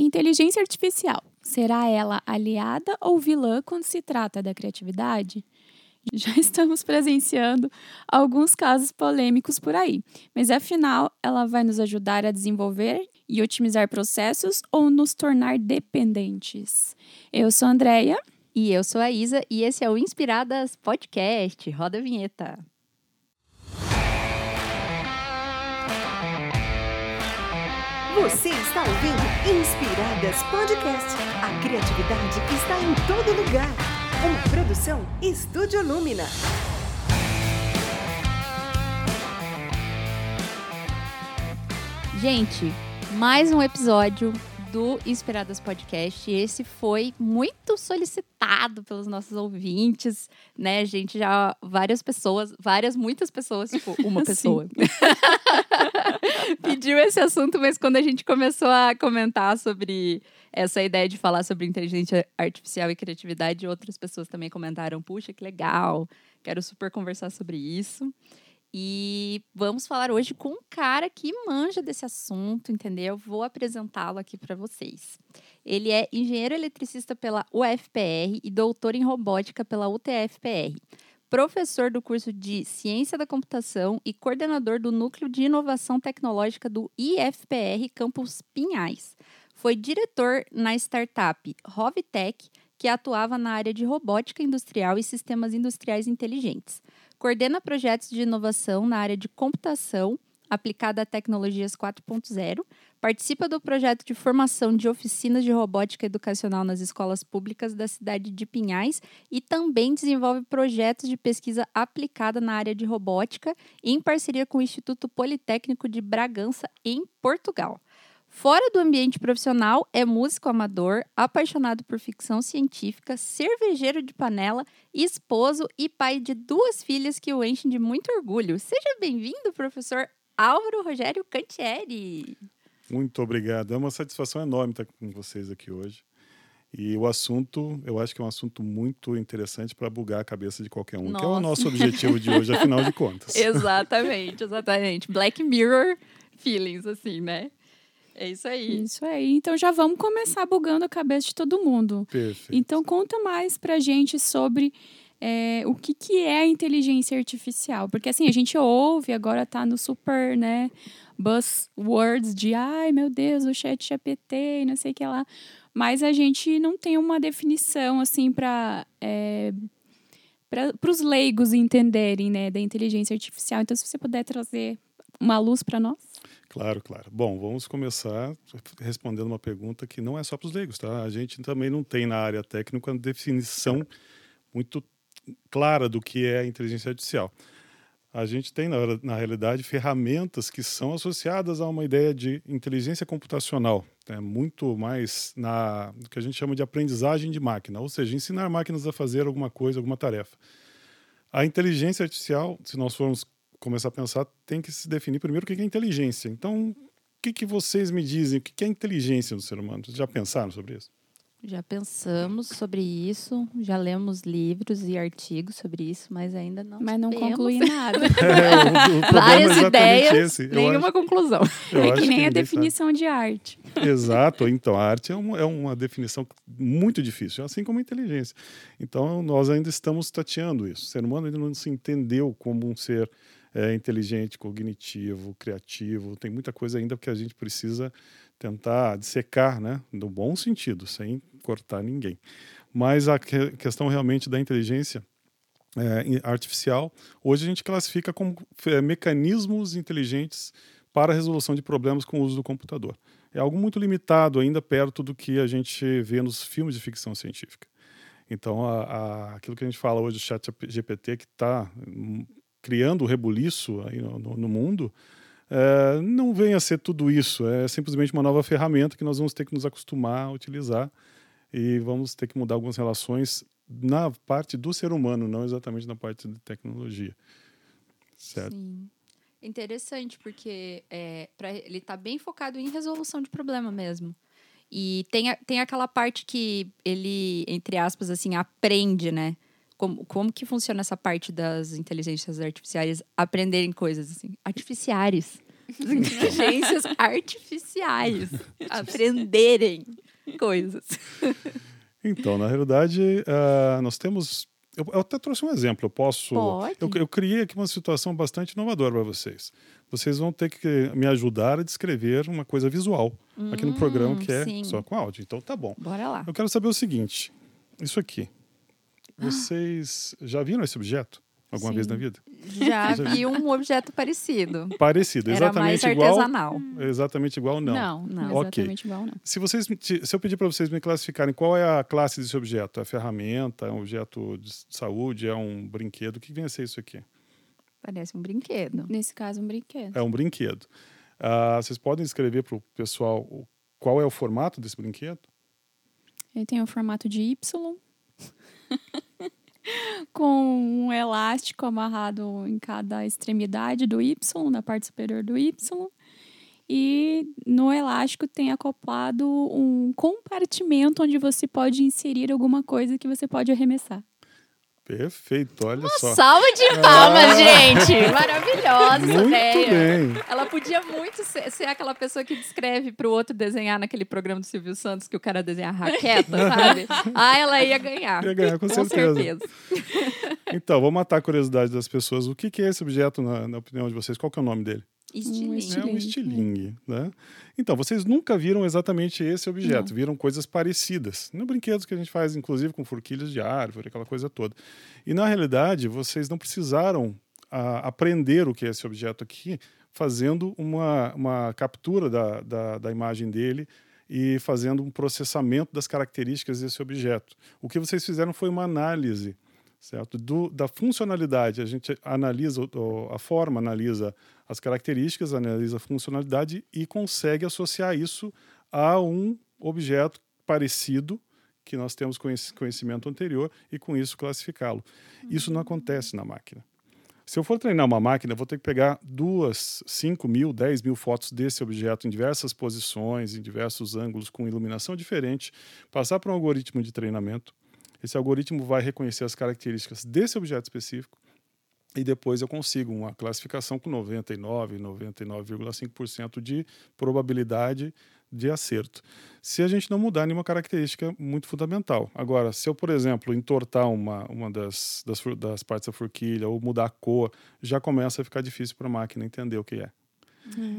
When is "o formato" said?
344.04-344.60, 346.62-347.08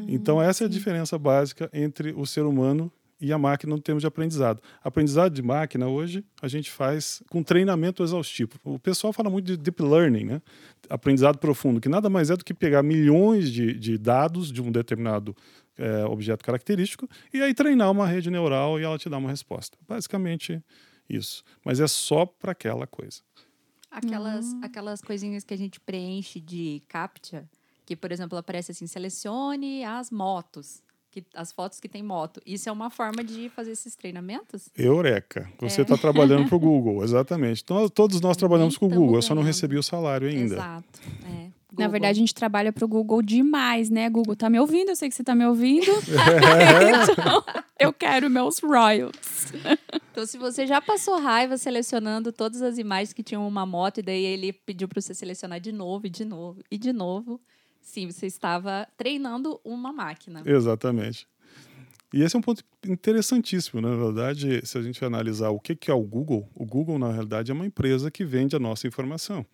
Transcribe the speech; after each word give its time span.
Então, 0.07 0.42
essa 0.42 0.63
é 0.63 0.68
a 0.68 0.69
diferença 0.69 1.18
básica 1.18 1.69
entre 1.74 2.12
o 2.13 2.25
ser 2.25 2.42
humano 2.42 2.92
e 3.21 3.33
a 3.33 3.38
máquina 3.38 3.75
no 3.75 3.81
termos 3.81 4.01
de 4.01 4.07
aprendizado. 4.07 4.62
Aprendizado 4.83 5.33
de 5.33 5.42
máquina, 5.42 5.88
hoje, 5.88 6.24
a 6.42 6.48
gente 6.48 6.71
faz 6.71 7.21
com 7.30 7.44
treinamento 7.44 8.04
exaustivo. 8.04 8.51
O 8.63 8.80
pessoal 8.80 9.12
fala 9.12 9.30
muito 9.30 9.45
de 9.45 9.57
deep 9.57 9.81
learning, 9.81 10.25
né? 10.25 10.42
aprendizado 10.89 11.38
profundo, 11.38 11.81
que 11.81 11.89
nada 11.89 12.10
mais 12.10 12.30
é 12.30 12.36
do 12.36 12.44
que 12.44 12.54
pegar 12.54 12.81
milhões 12.81 13.51
de, 13.51 13.74
de 13.74 13.98
dados 13.98 14.51
de 14.51 14.62
um 14.62 14.71
determinado 14.71 15.36
eh, 15.77 16.06
objeto 16.06 16.44
característico 16.44 17.07
e 17.33 17.42
aí 17.42 17.54
treinar 17.54 17.92
uma 17.92 18.07
rede 18.07 18.30
neural 18.31 18.80
e 18.80 18.83
ela 18.83 18.98
te 18.98 19.10
dá 19.10 19.18
uma 19.18 19.30
resposta. 19.30 19.77
Basicamente 19.88 20.63
isso. 21.10 21.44
Mas 21.63 21.80
é 21.80 21.88
só 21.88 22.25
para 22.25 22.54
aquela 22.54 22.88
coisa. 22.88 23.21
Aquelas, 23.92 24.54
aquelas 24.62 25.01
coisinhas 25.01 25.44
que 25.44 25.54
a 25.54 25.57
gente 25.57 25.80
preenche 25.80 26.39
de 26.39 26.81
CAPTCHA, 26.88 27.50
que, 27.86 27.95
por 27.95 28.12
exemplo, 28.12 28.38
aparece 28.38 28.71
assim, 28.71 28.86
selecione 28.86 29.83
as 29.83 30.12
motos, 30.12 30.83
que, 31.11 31.23
as 31.33 31.51
fotos 31.51 31.79
que 31.79 31.89
tem 31.89 32.03
moto. 32.03 32.41
Isso 32.45 32.69
é 32.69 32.71
uma 32.71 32.89
forma 32.89 33.23
de 33.23 33.50
fazer 33.50 33.71
esses 33.71 33.95
treinamentos? 33.95 34.69
Eureka! 34.77 35.50
Você 35.59 35.81
está 35.81 35.97
trabalhando 35.97 36.47
para 36.47 36.56
o 36.56 36.59
Google, 36.59 37.03
exatamente. 37.06 37.61
Então, 37.63 37.88
todos 37.89 38.21
nós 38.21 38.38
trabalhamos 38.38 38.77
com 38.77 38.85
o 38.85 38.89
Google, 38.89 39.15
eu 39.15 39.21
só 39.21 39.35
não 39.35 39.41
ganhando. 39.41 39.47
recebi 39.47 39.77
o 39.77 39.83
salário 39.83 40.27
ainda. 40.27 40.56
Exato. 40.56 41.00
É. 41.25 41.50
Na 41.77 41.88
verdade, 41.88 42.17
a 42.17 42.21
gente 42.21 42.33
trabalha 42.33 42.73
pro 42.73 42.88
Google 42.88 43.21
demais, 43.21 43.89
né? 43.89 44.09
Google 44.09 44.35
tá 44.35 44.50
me 44.50 44.59
ouvindo, 44.59 44.89
eu 44.89 44.95
sei 44.95 45.07
que 45.07 45.15
você 45.15 45.23
tá 45.23 45.35
me 45.35 45.45
ouvindo. 45.45 45.85
então, 45.85 47.44
eu 47.79 47.94
quero 47.94 48.29
meus 48.29 48.59
royals. 48.59 49.13
Então, 50.11 50.25
se 50.25 50.38
você 50.38 50.66
já 50.66 50.81
passou 50.81 51.19
raiva 51.19 51.57
selecionando 51.57 52.31
todas 52.31 52.61
as 52.61 52.78
imagens 52.78 53.13
que 53.13 53.23
tinham 53.23 53.47
uma 53.47 53.66
moto, 53.66 53.99
e 53.99 54.01
daí 54.01 54.25
ele 54.25 54.51
pediu 54.51 54.87
para 54.87 54.99
você 54.99 55.13
selecionar 55.13 55.59
de 55.59 55.71
novo, 55.71 56.07
e 56.07 56.09
de 56.09 56.25
novo, 56.25 56.61
e 56.69 56.78
de 56.78 56.92
novo, 56.92 57.39
sim, 57.81 58.09
você 58.09 58.26
estava 58.26 58.88
treinando 58.98 59.59
uma 59.64 59.92
máquina. 59.92 60.44
Exatamente. 60.45 61.28
E 62.14 62.24
esse 62.24 62.36
é 62.36 62.40
um 62.40 62.42
ponto 62.42 62.64
interessantíssimo, 62.88 63.81
né? 63.81 63.90
na 63.90 63.95
verdade, 63.95 64.66
se 64.66 64.78
a 64.78 64.81
gente 64.81 65.04
analisar 65.06 65.50
o 65.50 65.59
que 65.59 65.76
que 65.76 65.92
é 65.92 65.94
o 65.94 66.02
Google, 66.02 66.50
o 66.56 66.66
Google, 66.66 66.98
na 66.98 67.12
realidade, 67.12 67.52
é 67.52 67.54
uma 67.54 67.66
empresa 67.66 68.09
que 68.09 68.26
vende 68.26 68.56
a 68.56 68.59
nossa 68.59 68.88
informação. 68.88 69.45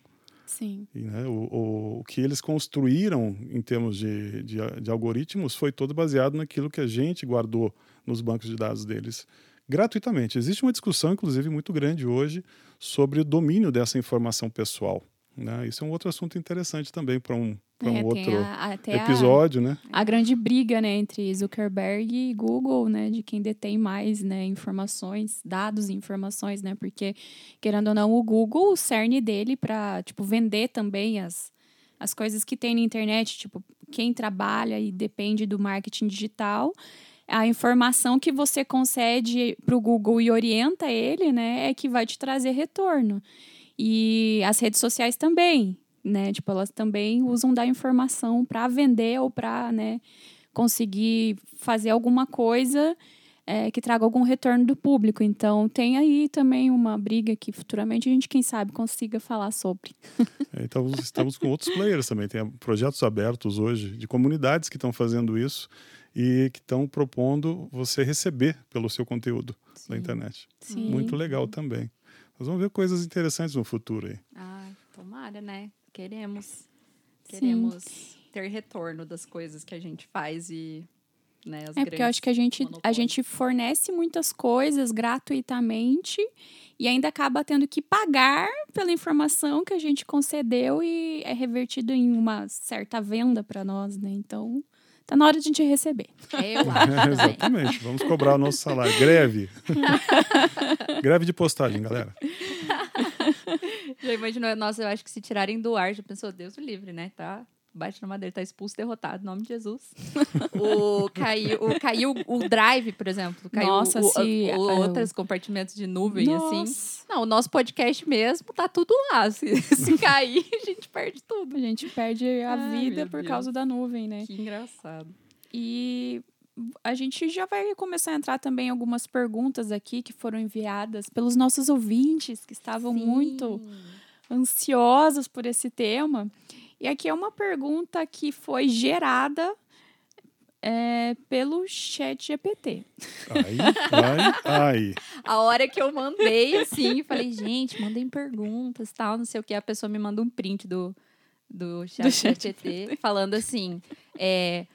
Sim. 0.46 0.86
E, 0.94 1.00
né, 1.00 1.26
o, 1.26 1.48
o, 1.52 2.00
o 2.00 2.04
que 2.04 2.20
eles 2.20 2.40
construíram 2.40 3.36
em 3.50 3.60
termos 3.60 3.98
de, 3.98 4.42
de, 4.42 4.56
de 4.80 4.90
algoritmos 4.90 5.54
foi 5.54 5.70
todo 5.70 5.92
baseado 5.92 6.36
naquilo 6.36 6.70
que 6.70 6.80
a 6.80 6.86
gente 6.86 7.26
guardou 7.26 7.74
nos 8.06 8.20
bancos 8.20 8.48
de 8.48 8.56
dados 8.56 8.84
deles 8.84 9.26
gratuitamente. 9.68 10.38
Existe 10.38 10.62
uma 10.62 10.72
discussão, 10.72 11.12
inclusive, 11.12 11.48
muito 11.48 11.72
grande 11.72 12.06
hoje 12.06 12.44
sobre 12.78 13.20
o 13.20 13.24
domínio 13.24 13.72
dessa 13.72 13.98
informação 13.98 14.48
pessoal. 14.48 15.02
Né? 15.36 15.66
Isso 15.66 15.84
é 15.84 15.86
um 15.86 15.90
outro 15.90 16.08
assunto 16.08 16.38
interessante 16.38 16.92
também 16.92 17.20
para 17.20 17.34
um, 17.34 17.58
pra 17.78 17.90
um 17.90 17.96
É, 17.96 18.02
tem 18.02 18.06
outro 18.06 18.36
a- 18.38 18.72
até 18.72 18.92
a- 18.94 18.96
episódio, 19.04 19.60
né? 19.60 19.76
a 19.92 20.02
grande 20.04 20.34
briga, 20.34 20.80
né, 20.80 20.96
entre 20.96 21.34
Zuckerberg 21.34 22.14
e 22.14 22.32
Google, 22.34 22.88
né, 22.88 23.10
de 23.10 23.22
quem 23.22 23.40
detém 23.42 23.76
mais, 23.78 24.22
né, 24.22 24.44
informações, 24.44 25.40
dados 25.44 25.88
e 25.88 25.92
informações, 25.92 26.62
né, 26.62 26.74
porque 26.74 27.14
querendo 27.60 27.88
ou 27.88 27.94
não, 27.94 28.12
o 28.12 28.22
Google, 28.22 28.72
o 28.72 28.76
cerne 28.76 29.20
dele 29.20 29.56
para, 29.56 30.02
tipo, 30.02 30.24
vender 30.24 30.68
também 30.68 31.20
as 31.20 31.52
as 31.98 32.12
coisas 32.12 32.44
que 32.44 32.58
tem 32.58 32.74
na 32.74 32.82
internet, 32.82 33.38
tipo, 33.38 33.64
quem 33.90 34.12
trabalha 34.12 34.78
e 34.78 34.92
depende 34.92 35.46
do 35.46 35.58
marketing 35.58 36.06
digital, 36.08 36.70
a 37.26 37.46
informação 37.46 38.20
que 38.20 38.30
você 38.30 38.62
concede 38.66 39.56
para 39.64 39.74
o 39.74 39.80
Google 39.80 40.20
e 40.20 40.30
orienta 40.30 40.90
ele, 40.90 41.32
né, 41.32 41.70
é 41.70 41.74
que 41.74 41.88
vai 41.88 42.04
te 42.04 42.18
trazer 42.18 42.50
retorno. 42.50 43.22
E 43.78 44.42
as 44.44 44.58
redes 44.58 44.78
sociais 44.78 45.16
também, 45.16 45.78
né? 46.06 46.32
Tipo, 46.32 46.52
elas 46.52 46.70
também 46.70 47.22
usam 47.22 47.52
da 47.52 47.66
informação 47.66 48.44
para 48.44 48.68
vender 48.68 49.20
ou 49.20 49.30
para, 49.30 49.72
né, 49.72 50.00
conseguir 50.52 51.36
fazer 51.56 51.90
alguma 51.90 52.26
coisa 52.26 52.96
é, 53.46 53.70
que 53.70 53.80
traga 53.80 54.04
algum 54.04 54.22
retorno 54.22 54.64
do 54.64 54.74
público. 54.74 55.22
Então, 55.22 55.68
tem 55.68 55.96
aí 55.96 56.28
também 56.28 56.70
uma 56.70 56.96
briga 56.98 57.36
que 57.36 57.52
futuramente 57.52 58.08
a 58.08 58.12
gente, 58.12 58.28
quem 58.28 58.42
sabe, 58.42 58.72
consiga 58.72 59.20
falar 59.20 59.52
sobre. 59.52 59.94
É, 60.56 60.64
então, 60.64 60.90
estamos 60.98 61.36
com 61.36 61.48
outros 61.48 61.72
players 61.74 62.06
também. 62.06 62.26
Tem 62.26 62.48
projetos 62.52 63.02
abertos 63.02 63.58
hoje 63.58 63.90
de 63.96 64.08
comunidades 64.08 64.68
que 64.68 64.76
estão 64.76 64.92
fazendo 64.92 65.36
isso 65.36 65.68
e 66.14 66.50
que 66.52 66.60
estão 66.60 66.88
propondo 66.88 67.68
você 67.70 68.02
receber 68.02 68.56
pelo 68.70 68.88
seu 68.88 69.04
conteúdo 69.04 69.54
Sim. 69.74 69.92
na 69.92 69.98
internet. 69.98 70.48
Sim. 70.60 70.88
Muito 70.88 71.14
legal 71.14 71.46
também. 71.46 71.90
Nós 72.38 72.46
vamos 72.48 72.62
ver 72.62 72.70
coisas 72.70 73.04
interessantes 73.04 73.54
no 73.54 73.64
futuro 73.64 74.06
aí. 74.06 74.18
Ah, 74.34 74.68
tomara, 74.94 75.40
né? 75.40 75.70
Queremos. 75.96 76.68
Queremos 77.26 77.82
Sim. 77.84 78.18
ter 78.30 78.48
retorno 78.48 79.06
das 79.06 79.24
coisas 79.24 79.64
que 79.64 79.74
a 79.74 79.80
gente 79.80 80.06
faz 80.08 80.50
e 80.50 80.84
né, 81.46 81.64
é 81.74 81.84
porque 81.84 82.02
eu 82.02 82.06
acho 82.06 82.20
que 82.20 82.28
a 82.28 82.34
gente, 82.34 82.68
a 82.82 82.92
gente 82.92 83.22
fornece 83.22 83.90
muitas 83.90 84.30
coisas 84.30 84.92
gratuitamente 84.92 86.20
e 86.78 86.86
ainda 86.86 87.08
acaba 87.08 87.42
tendo 87.42 87.66
que 87.66 87.80
pagar 87.80 88.46
pela 88.74 88.92
informação 88.92 89.64
que 89.64 89.72
a 89.72 89.78
gente 89.78 90.04
concedeu 90.04 90.82
e 90.82 91.22
é 91.24 91.32
revertido 91.32 91.94
em 91.94 92.12
uma 92.12 92.46
certa 92.46 93.00
venda 93.00 93.42
para 93.42 93.64
nós, 93.64 93.96
né? 93.96 94.10
Então, 94.10 94.62
tá 95.06 95.16
na 95.16 95.24
hora 95.24 95.40
de 95.40 95.48
a 95.48 95.48
gente 95.48 95.62
receber. 95.62 96.08
Eu 96.32 96.60
acho. 96.70 97.10
Exatamente. 97.10 97.78
Vamos 97.78 98.02
cobrar 98.02 98.34
o 98.34 98.38
nosso 98.38 98.58
salário. 98.58 98.98
Greve. 98.98 99.48
Greve 101.00 101.24
de 101.24 101.32
postagem, 101.32 101.80
galera. 101.80 102.14
Já 104.02 104.12
imaginou? 104.12 104.54
Nossa, 104.56 104.82
eu 104.82 104.88
acho 104.88 105.04
que 105.04 105.10
se 105.10 105.20
tirarem 105.20 105.60
do 105.60 105.76
ar, 105.76 105.94
já 105.94 106.02
pensou, 106.02 106.32
Deus 106.32 106.56
o 106.56 106.60
livre, 106.60 106.92
né? 106.92 107.10
Tá 107.14 107.46
bate 107.76 108.00
na 108.00 108.08
madeira, 108.08 108.32
tá 108.32 108.42
expulso, 108.42 108.74
derrotado, 108.76 109.22
em 109.22 109.26
nome 109.26 109.42
de 109.42 109.48
Jesus. 109.48 109.92
o, 110.58 111.10
caiu, 111.10 111.58
o, 111.60 111.78
caiu 111.78 112.14
o 112.26 112.48
drive, 112.48 112.92
por 112.92 113.06
exemplo. 113.06 113.50
Caiu 113.50 113.68
Nossa, 113.68 114.00
o, 114.00 114.04
se, 114.04 114.50
o, 114.54 114.58
o 114.58 114.80
outros 114.80 115.12
compartimentos 115.12 115.74
de 115.74 115.86
nuvem, 115.86 116.22
assim. 116.34 116.56
Nossa. 116.56 116.62
assim. 116.62 117.04
Não, 117.08 117.22
o 117.22 117.26
nosso 117.26 117.50
podcast 117.50 118.08
mesmo 118.08 118.52
tá 118.54 118.66
tudo 118.66 118.94
lá. 119.12 119.30
Se, 119.30 119.60
se 119.60 119.98
cair, 119.98 120.44
a 120.54 120.64
gente 120.64 120.88
perde 120.88 121.22
tudo. 121.22 121.56
A 121.56 121.60
gente 121.60 121.88
perde 121.90 122.26
a 122.40 122.54
Ai, 122.54 122.80
vida 122.80 123.06
por 123.06 123.20
Deus. 123.20 123.28
causa 123.28 123.52
da 123.52 123.66
nuvem, 123.66 124.08
né? 124.08 124.24
Que 124.26 124.40
engraçado. 124.40 125.14
E 125.52 126.22
a 126.82 126.94
gente 126.94 127.28
já 127.28 127.46
vai 127.46 127.74
começar 127.74 128.12
a 128.12 128.14
entrar 128.14 128.38
também 128.38 128.70
algumas 128.70 129.06
perguntas 129.06 129.70
aqui 129.70 130.02
que 130.02 130.12
foram 130.12 130.38
enviadas 130.38 131.08
pelos 131.08 131.36
nossos 131.36 131.68
ouvintes 131.68 132.46
que 132.46 132.52
estavam 132.52 132.96
Sim. 132.96 133.04
muito 133.04 133.60
ansiosos 134.30 135.28
por 135.28 135.44
esse 135.44 135.70
tema. 135.70 136.30
E 136.80 136.88
aqui 136.88 137.08
é 137.08 137.14
uma 137.14 137.30
pergunta 137.30 138.04
que 138.06 138.32
foi 138.32 138.68
gerada 138.68 139.54
é, 140.62 141.14
pelo 141.28 141.66
chat 141.68 142.26
GPT. 142.26 142.84
Ai, 143.30 143.56
ai, 143.92 144.34
ai. 144.44 144.94
A 145.24 145.38
hora 145.40 145.68
que 145.68 145.80
eu 145.80 145.92
mandei, 145.92 146.56
assim, 146.58 147.02
falei, 147.04 147.32
gente, 147.32 147.80
mandem 147.80 148.08
perguntas, 148.08 148.92
tal, 148.92 149.16
não 149.18 149.24
sei 149.24 149.40
o 149.40 149.44
que. 149.44 149.54
A 149.54 149.62
pessoa 149.62 149.88
me 149.88 149.98
manda 149.98 150.20
um 150.20 150.28
print 150.28 150.66
do, 150.66 150.94
do 151.48 151.86
chat, 151.86 152.02
do 152.02 152.10
chat 152.10 152.42
GPT 152.42 152.96
falando 153.00 153.34
assim, 153.34 153.80
é, 154.18 154.66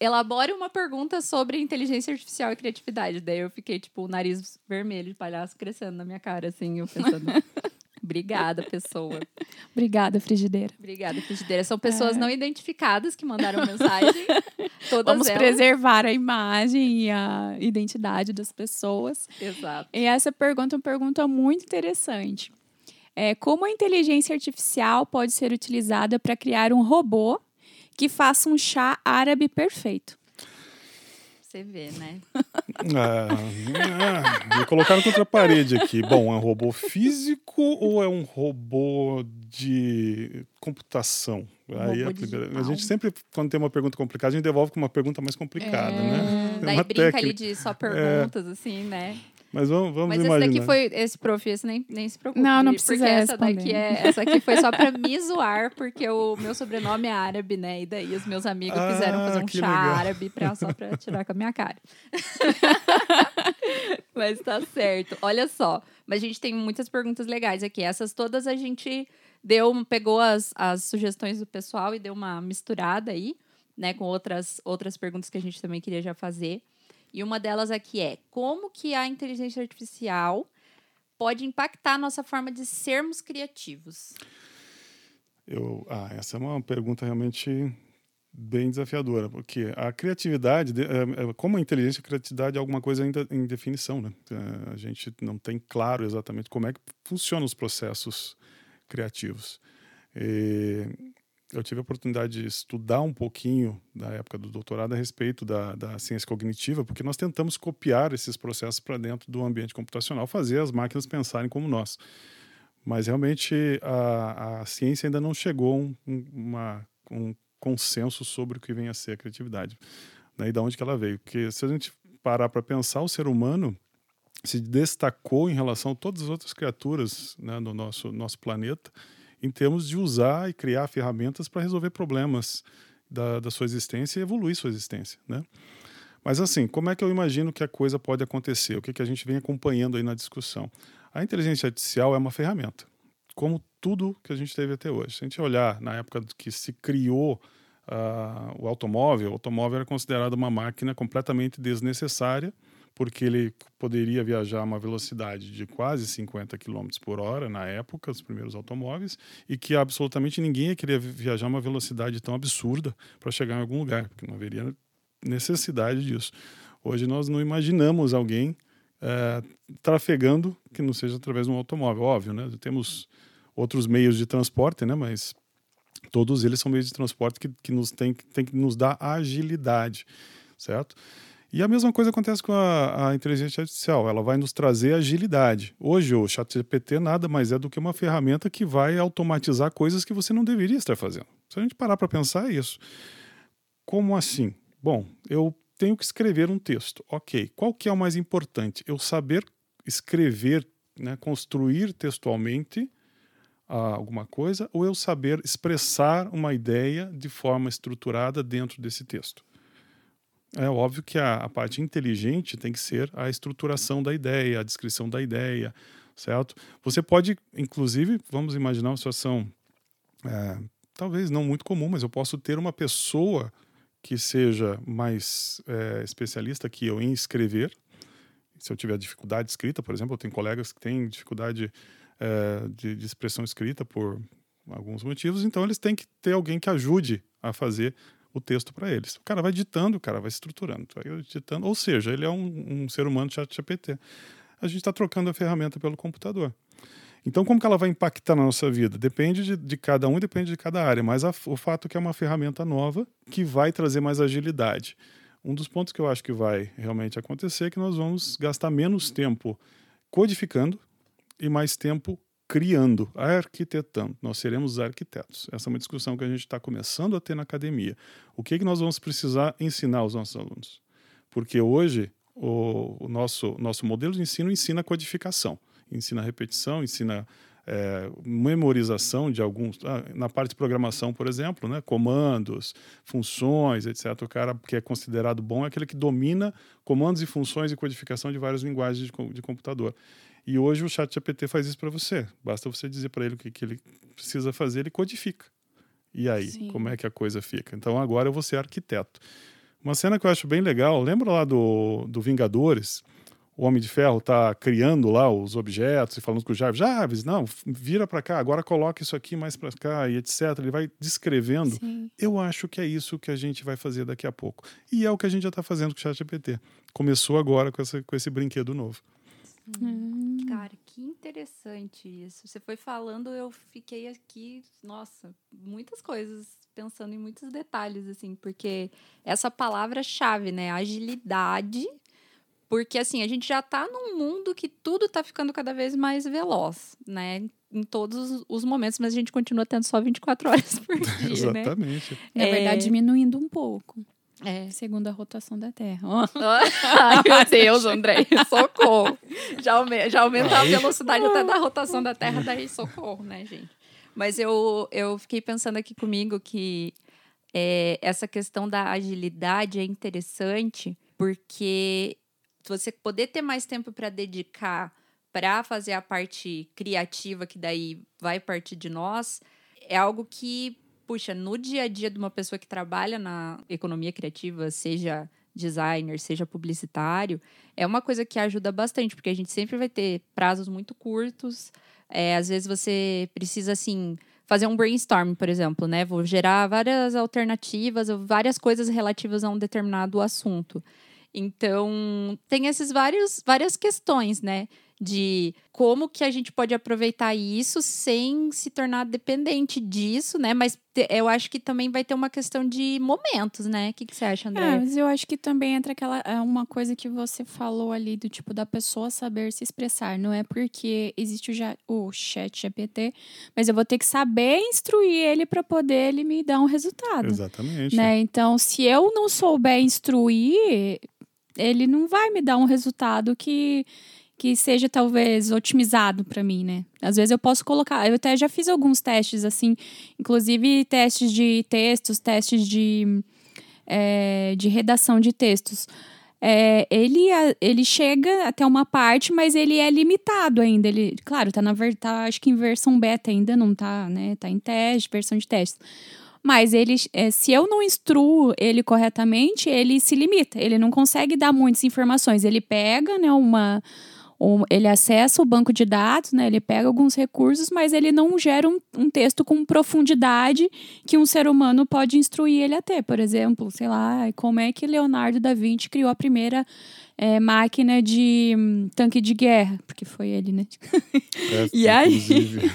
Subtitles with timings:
[0.00, 3.20] elabore uma pergunta sobre inteligência artificial e criatividade.
[3.20, 6.86] Daí eu fiquei, tipo, o nariz vermelho de palhaço crescendo na minha cara, assim, eu
[6.86, 7.26] pensando...
[8.06, 9.18] Obrigada, pessoa.
[9.72, 10.72] Obrigada, frigideira.
[10.78, 11.64] Obrigada, frigideira.
[11.64, 12.20] São pessoas é.
[12.20, 14.26] não identificadas que mandaram mensagem.
[14.88, 15.42] Todas Vamos elas.
[15.42, 19.28] preservar a imagem e a identidade das pessoas.
[19.40, 19.88] Exato.
[19.92, 22.52] E essa pergunta é uma pergunta muito interessante.
[23.16, 27.40] É, como a inteligência artificial pode ser utilizada para criar um robô
[27.96, 30.18] que faça um chá árabe perfeito?
[31.56, 32.20] você vê, né?
[32.94, 36.02] ah, me colocaram contra a parede aqui.
[36.02, 41.46] Bom, é um robô físico ou é um robô de computação?
[41.68, 44.70] Um Aí a, primeira, a, gente sempre, quando tem uma pergunta complicada, a gente devolve
[44.70, 46.58] com uma pergunta mais complicada, é, né?
[46.62, 47.18] Daí brinca técnica.
[47.18, 48.50] ali de só perguntas, é.
[48.50, 49.18] assim, né?
[49.56, 50.46] Mas vamos, vamos Mas imaginar.
[50.46, 52.42] esse daqui foi, esse prof, esse nem, nem se preocupe.
[52.42, 56.06] Não, não precisa Porque essa daqui, é, essa aqui foi só pra me zoar, porque
[56.10, 57.80] o meu sobrenome é árabe, né?
[57.80, 59.94] E daí os meus amigos ah, quiseram fazer um chá legal.
[59.94, 61.76] árabe pra, só pra tirar com a minha cara.
[64.14, 65.16] Mas tá certo.
[65.22, 65.82] Olha só.
[66.06, 67.82] Mas a gente tem muitas perguntas legais aqui.
[67.82, 69.08] Essas todas a gente
[69.42, 73.34] deu, pegou as, as sugestões do pessoal e deu uma misturada aí,
[73.74, 73.94] né?
[73.94, 76.60] Com outras, outras perguntas que a gente também queria já fazer.
[77.12, 80.48] E uma delas aqui é: como que a inteligência artificial
[81.18, 84.14] pode impactar a nossa forma de sermos criativos?
[85.46, 87.72] Eu, ah, essa é uma pergunta realmente
[88.32, 93.02] bem desafiadora, porque a criatividade, é, é, como a inteligência, a criatividade é alguma coisa
[93.02, 94.12] ainda em definição, né?
[94.30, 98.36] É, a gente não tem claro exatamente como é que funcionam os processos
[98.88, 99.58] criativos.
[100.14, 101.14] E
[101.52, 105.74] eu tive a oportunidade de estudar um pouquinho da época do doutorado a respeito da,
[105.74, 110.60] da ciência cognitiva, porque nós tentamos copiar esses processos para dentro do ambiente computacional, fazer
[110.60, 111.98] as máquinas pensarem como nós.
[112.84, 115.96] Mas realmente a, a ciência ainda não chegou a um,
[116.32, 119.78] uma, um consenso sobre o que vem a ser a criatividade.
[120.36, 121.18] Né, e de onde que ela veio.
[121.18, 123.76] Porque se a gente parar para pensar, o ser humano
[124.44, 128.90] se destacou em relação a todas as outras criaturas né, no nosso, nosso planeta
[129.42, 132.64] em termos de usar e criar ferramentas para resolver problemas
[133.10, 135.42] da, da, sua existência e evoluir sua existência, né?
[136.24, 138.76] Mas assim, como é que eu imagino que a coisa pode acontecer?
[138.76, 140.70] O que, que a gente vem acompanhando aí na discussão?
[141.14, 142.84] A inteligência artificial é uma ferramenta,
[143.34, 145.16] como tudo que a gente teve até hoje.
[145.16, 147.40] Se a gente olhar na época que se criou
[147.86, 152.52] uh, o automóvel, o automóvel era considerado uma máquina completamente desnecessária,
[152.96, 158.10] porque ele poderia viajar a uma velocidade de quase 50 km por hora na época,
[158.10, 163.30] os primeiros automóveis, e que absolutamente ninguém queria viajar a uma velocidade tão absurda para
[163.30, 164.74] chegar em algum lugar, porque não haveria
[165.22, 166.32] necessidade disso.
[166.82, 168.56] Hoje nós não imaginamos alguém
[169.02, 169.42] é,
[169.82, 172.50] trafegando que não seja através de um automóvel, óbvio, né?
[172.58, 173.06] Temos
[173.54, 174.94] outros meios de transporte, né?
[174.94, 175.34] Mas
[176.10, 180.06] todos eles são meios de transporte que, que nos tem, tem que nos dar agilidade,
[180.56, 180.96] certo?
[181.52, 185.74] E a mesma coisa acontece com a, a, inteligência artificial, ela vai nos trazer agilidade.
[185.78, 190.12] Hoje o ChatGPT nada mais é do que uma ferramenta que vai automatizar coisas que
[190.12, 191.26] você não deveria estar fazendo.
[191.48, 192.78] Se a gente parar para pensar é isso.
[193.84, 194.52] Como assim?
[194.82, 197.04] Bom, eu tenho que escrever um texto.
[197.08, 198.82] Ok, qual que é o mais importante?
[198.86, 199.44] Eu saber
[199.86, 200.66] escrever,
[200.98, 202.90] né, construir textualmente
[203.68, 209.44] ah, alguma coisa, ou eu saber expressar uma ideia de forma estruturada dentro desse texto.
[210.58, 214.62] É óbvio que a, a, parte inteligente tem que ser a estruturação da ideia, a
[214.62, 215.74] descrição da ideia,
[216.16, 216.54] certo?
[216.82, 219.46] Você pode, inclusive, vamos imaginar uma situação
[220.24, 220.58] é,
[220.94, 223.52] talvez não muito comum, mas eu posso ter uma pessoa
[224.02, 227.70] que seja mais é, especialista que eu em escrever.
[228.58, 231.70] Se eu tiver dificuldade de escrita, por exemplo, eu tenho colegas que têm dificuldade
[232.18, 234.18] é, de, de expressão escrita por
[234.70, 237.94] alguns motivos, então eles têm que ter alguém que ajude a fazer
[238.36, 239.16] o texto para eles.
[239.16, 242.84] O cara vai ditando, o cara vai estruturando, vai ditando, ou seja, ele é um,
[242.84, 243.98] um ser humano chat GPT.
[244.60, 246.54] A gente está trocando a ferramenta pelo computador.
[247.24, 248.98] Então, como que ela vai impactar na nossa vida?
[248.98, 251.96] Depende de, de cada um, depende de cada área, mas a, o fato é que
[251.96, 254.96] é uma ferramenta nova que vai trazer mais agilidade.
[255.42, 258.70] Um dos pontos que eu acho que vai realmente acontecer é que nós vamos gastar
[258.70, 259.58] menos tempo
[260.10, 260.78] codificando
[261.40, 264.16] e mais tempo criando, arquitetando.
[264.22, 265.48] Nós seremos arquitetos.
[265.52, 267.96] Essa é uma discussão que a gente está começando a ter na academia.
[268.36, 270.80] O que, que nós vamos precisar ensinar aos nossos alunos?
[271.30, 275.58] Porque hoje o, o nosso, nosso modelo de ensino ensina codificação
[275.90, 277.26] ensina repetição, ensina
[277.66, 279.78] é, memorização de alguns.
[279.84, 282.74] Ah, na parte de programação, por exemplo, né, comandos,
[283.04, 284.22] funções, etc.
[284.22, 288.30] O cara que é considerado bom é aquele que domina comandos e funções e codificação
[288.30, 289.94] de várias linguagens de, de computador.
[290.46, 292.26] E hoje o chat GPT faz isso para você.
[292.42, 293.80] Basta você dizer para ele o que, que ele
[294.14, 295.46] precisa fazer, ele codifica.
[296.14, 296.68] E aí, Sim.
[296.68, 297.74] como é que a coisa fica?
[297.76, 299.20] Então agora eu vou ser arquiteto.
[299.82, 303.02] Uma cena que eu acho bem legal, lembra lá do, do Vingadores?
[303.56, 307.24] o Homem de Ferro está criando lá os objetos e falando com o Jarvis, Jarvis,
[307.24, 310.58] não, vira para cá, agora coloca isso aqui mais para cá e etc.
[310.58, 311.76] Ele vai descrevendo.
[311.76, 312.10] Sim.
[312.18, 314.64] Eu acho que é isso que a gente vai fazer daqui a pouco.
[314.92, 316.60] E é o que a gente já está fazendo com o ChatGPT.
[316.92, 319.00] Começou agora com, essa, com esse brinquedo novo.
[319.82, 320.36] Hum.
[320.48, 322.46] Cara, que interessante isso.
[322.46, 328.90] Você foi falando, eu fiquei aqui, nossa, muitas coisas, pensando em muitos detalhes, assim, porque
[329.24, 330.70] essa palavra-chave, né?
[330.70, 331.86] Agilidade
[332.68, 336.24] porque, assim, a gente já está num mundo que tudo está ficando cada vez mais
[336.24, 337.48] veloz, né?
[337.72, 341.62] Em todos os momentos, mas a gente continua tendo só 24 horas por dia, né?
[341.62, 342.14] Exatamente.
[342.14, 342.18] Né?
[342.34, 342.84] Na verdade, é...
[342.84, 344.04] diminuindo um pouco.
[344.44, 344.70] É.
[344.70, 346.00] Segundo a rotação da Terra.
[346.36, 349.18] Ai, meu Deus, André, socorro.
[349.62, 353.70] Já, aume já aumenta a velocidade até da rotação da Terra, daí socorro, né, gente?
[354.14, 356.92] Mas eu, eu fiquei pensando aqui comigo que
[357.54, 362.16] é, essa questão da agilidade é interessante, porque
[362.66, 364.92] você poder ter mais tempo para dedicar
[365.32, 369.42] para fazer a parte criativa, que daí vai partir de nós,
[369.82, 374.12] é algo que, puxa, no dia a dia de uma pessoa que trabalha na economia
[374.12, 377.40] criativa, seja designer, seja publicitário,
[377.76, 381.72] é uma coisa que ajuda bastante, porque a gente sempre vai ter prazos muito curtos.
[382.08, 384.16] É, às vezes você precisa, assim,
[384.46, 386.04] fazer um brainstorm, por exemplo, né?
[386.04, 390.82] Vou gerar várias alternativas, várias coisas relativas a um determinado assunto.
[391.34, 394.68] Então, tem esses vários, várias questões, né?
[394.98, 400.54] De como que a gente pode aproveitar isso sem se tornar dependente disso, né?
[400.54, 400.78] Mas
[401.10, 403.90] eu acho que também vai ter uma questão de momentos, né?
[403.90, 404.64] O que, que você acha, André?
[404.64, 408.16] É, mas eu acho que também entra aquela é uma coisa que você falou ali
[408.16, 410.18] do tipo da pessoa saber se expressar.
[410.18, 413.12] Não é porque existe o, já, o chat GPT,
[413.54, 417.26] mas eu vou ter que saber instruir ele para poder ele me dar um resultado.
[417.26, 417.94] Exatamente.
[417.94, 418.18] Né?
[418.20, 420.98] Então, se eu não souber instruir,
[421.58, 423.84] ele não vai me dar um resultado que
[424.38, 426.84] que seja talvez otimizado para mim, né?
[427.00, 429.76] Às vezes eu posso colocar, eu até já fiz alguns testes assim,
[430.18, 433.22] inclusive testes de textos, testes de,
[433.86, 435.88] é, de redação de textos.
[436.38, 437.28] É, ele,
[437.62, 440.86] ele chega até uma parte, mas ele é limitado ainda.
[440.86, 444.36] Ele, claro, tá na tá, acho que em versão beta ainda, não tá, né?
[444.36, 445.78] Tá em teste, versão de teste.
[446.42, 450.60] Mas ele, é, se eu não instruo ele corretamente, ele se limita.
[450.60, 452.44] Ele não consegue dar muitas informações.
[452.44, 453.80] Ele pega, né, uma um,
[454.70, 456.46] ele acessa o banco de dados, né?
[456.46, 460.68] Ele pega alguns recursos, mas ele não gera um, um, texto com profundidade
[461.06, 463.02] que um ser humano pode instruir ele a ter.
[463.02, 466.66] Por exemplo, sei lá, como é que Leonardo da Vinci criou a primeira
[467.16, 470.66] é, máquina de um, tanque de guerra, porque foi ele, né?
[471.50, 472.22] É, e aí,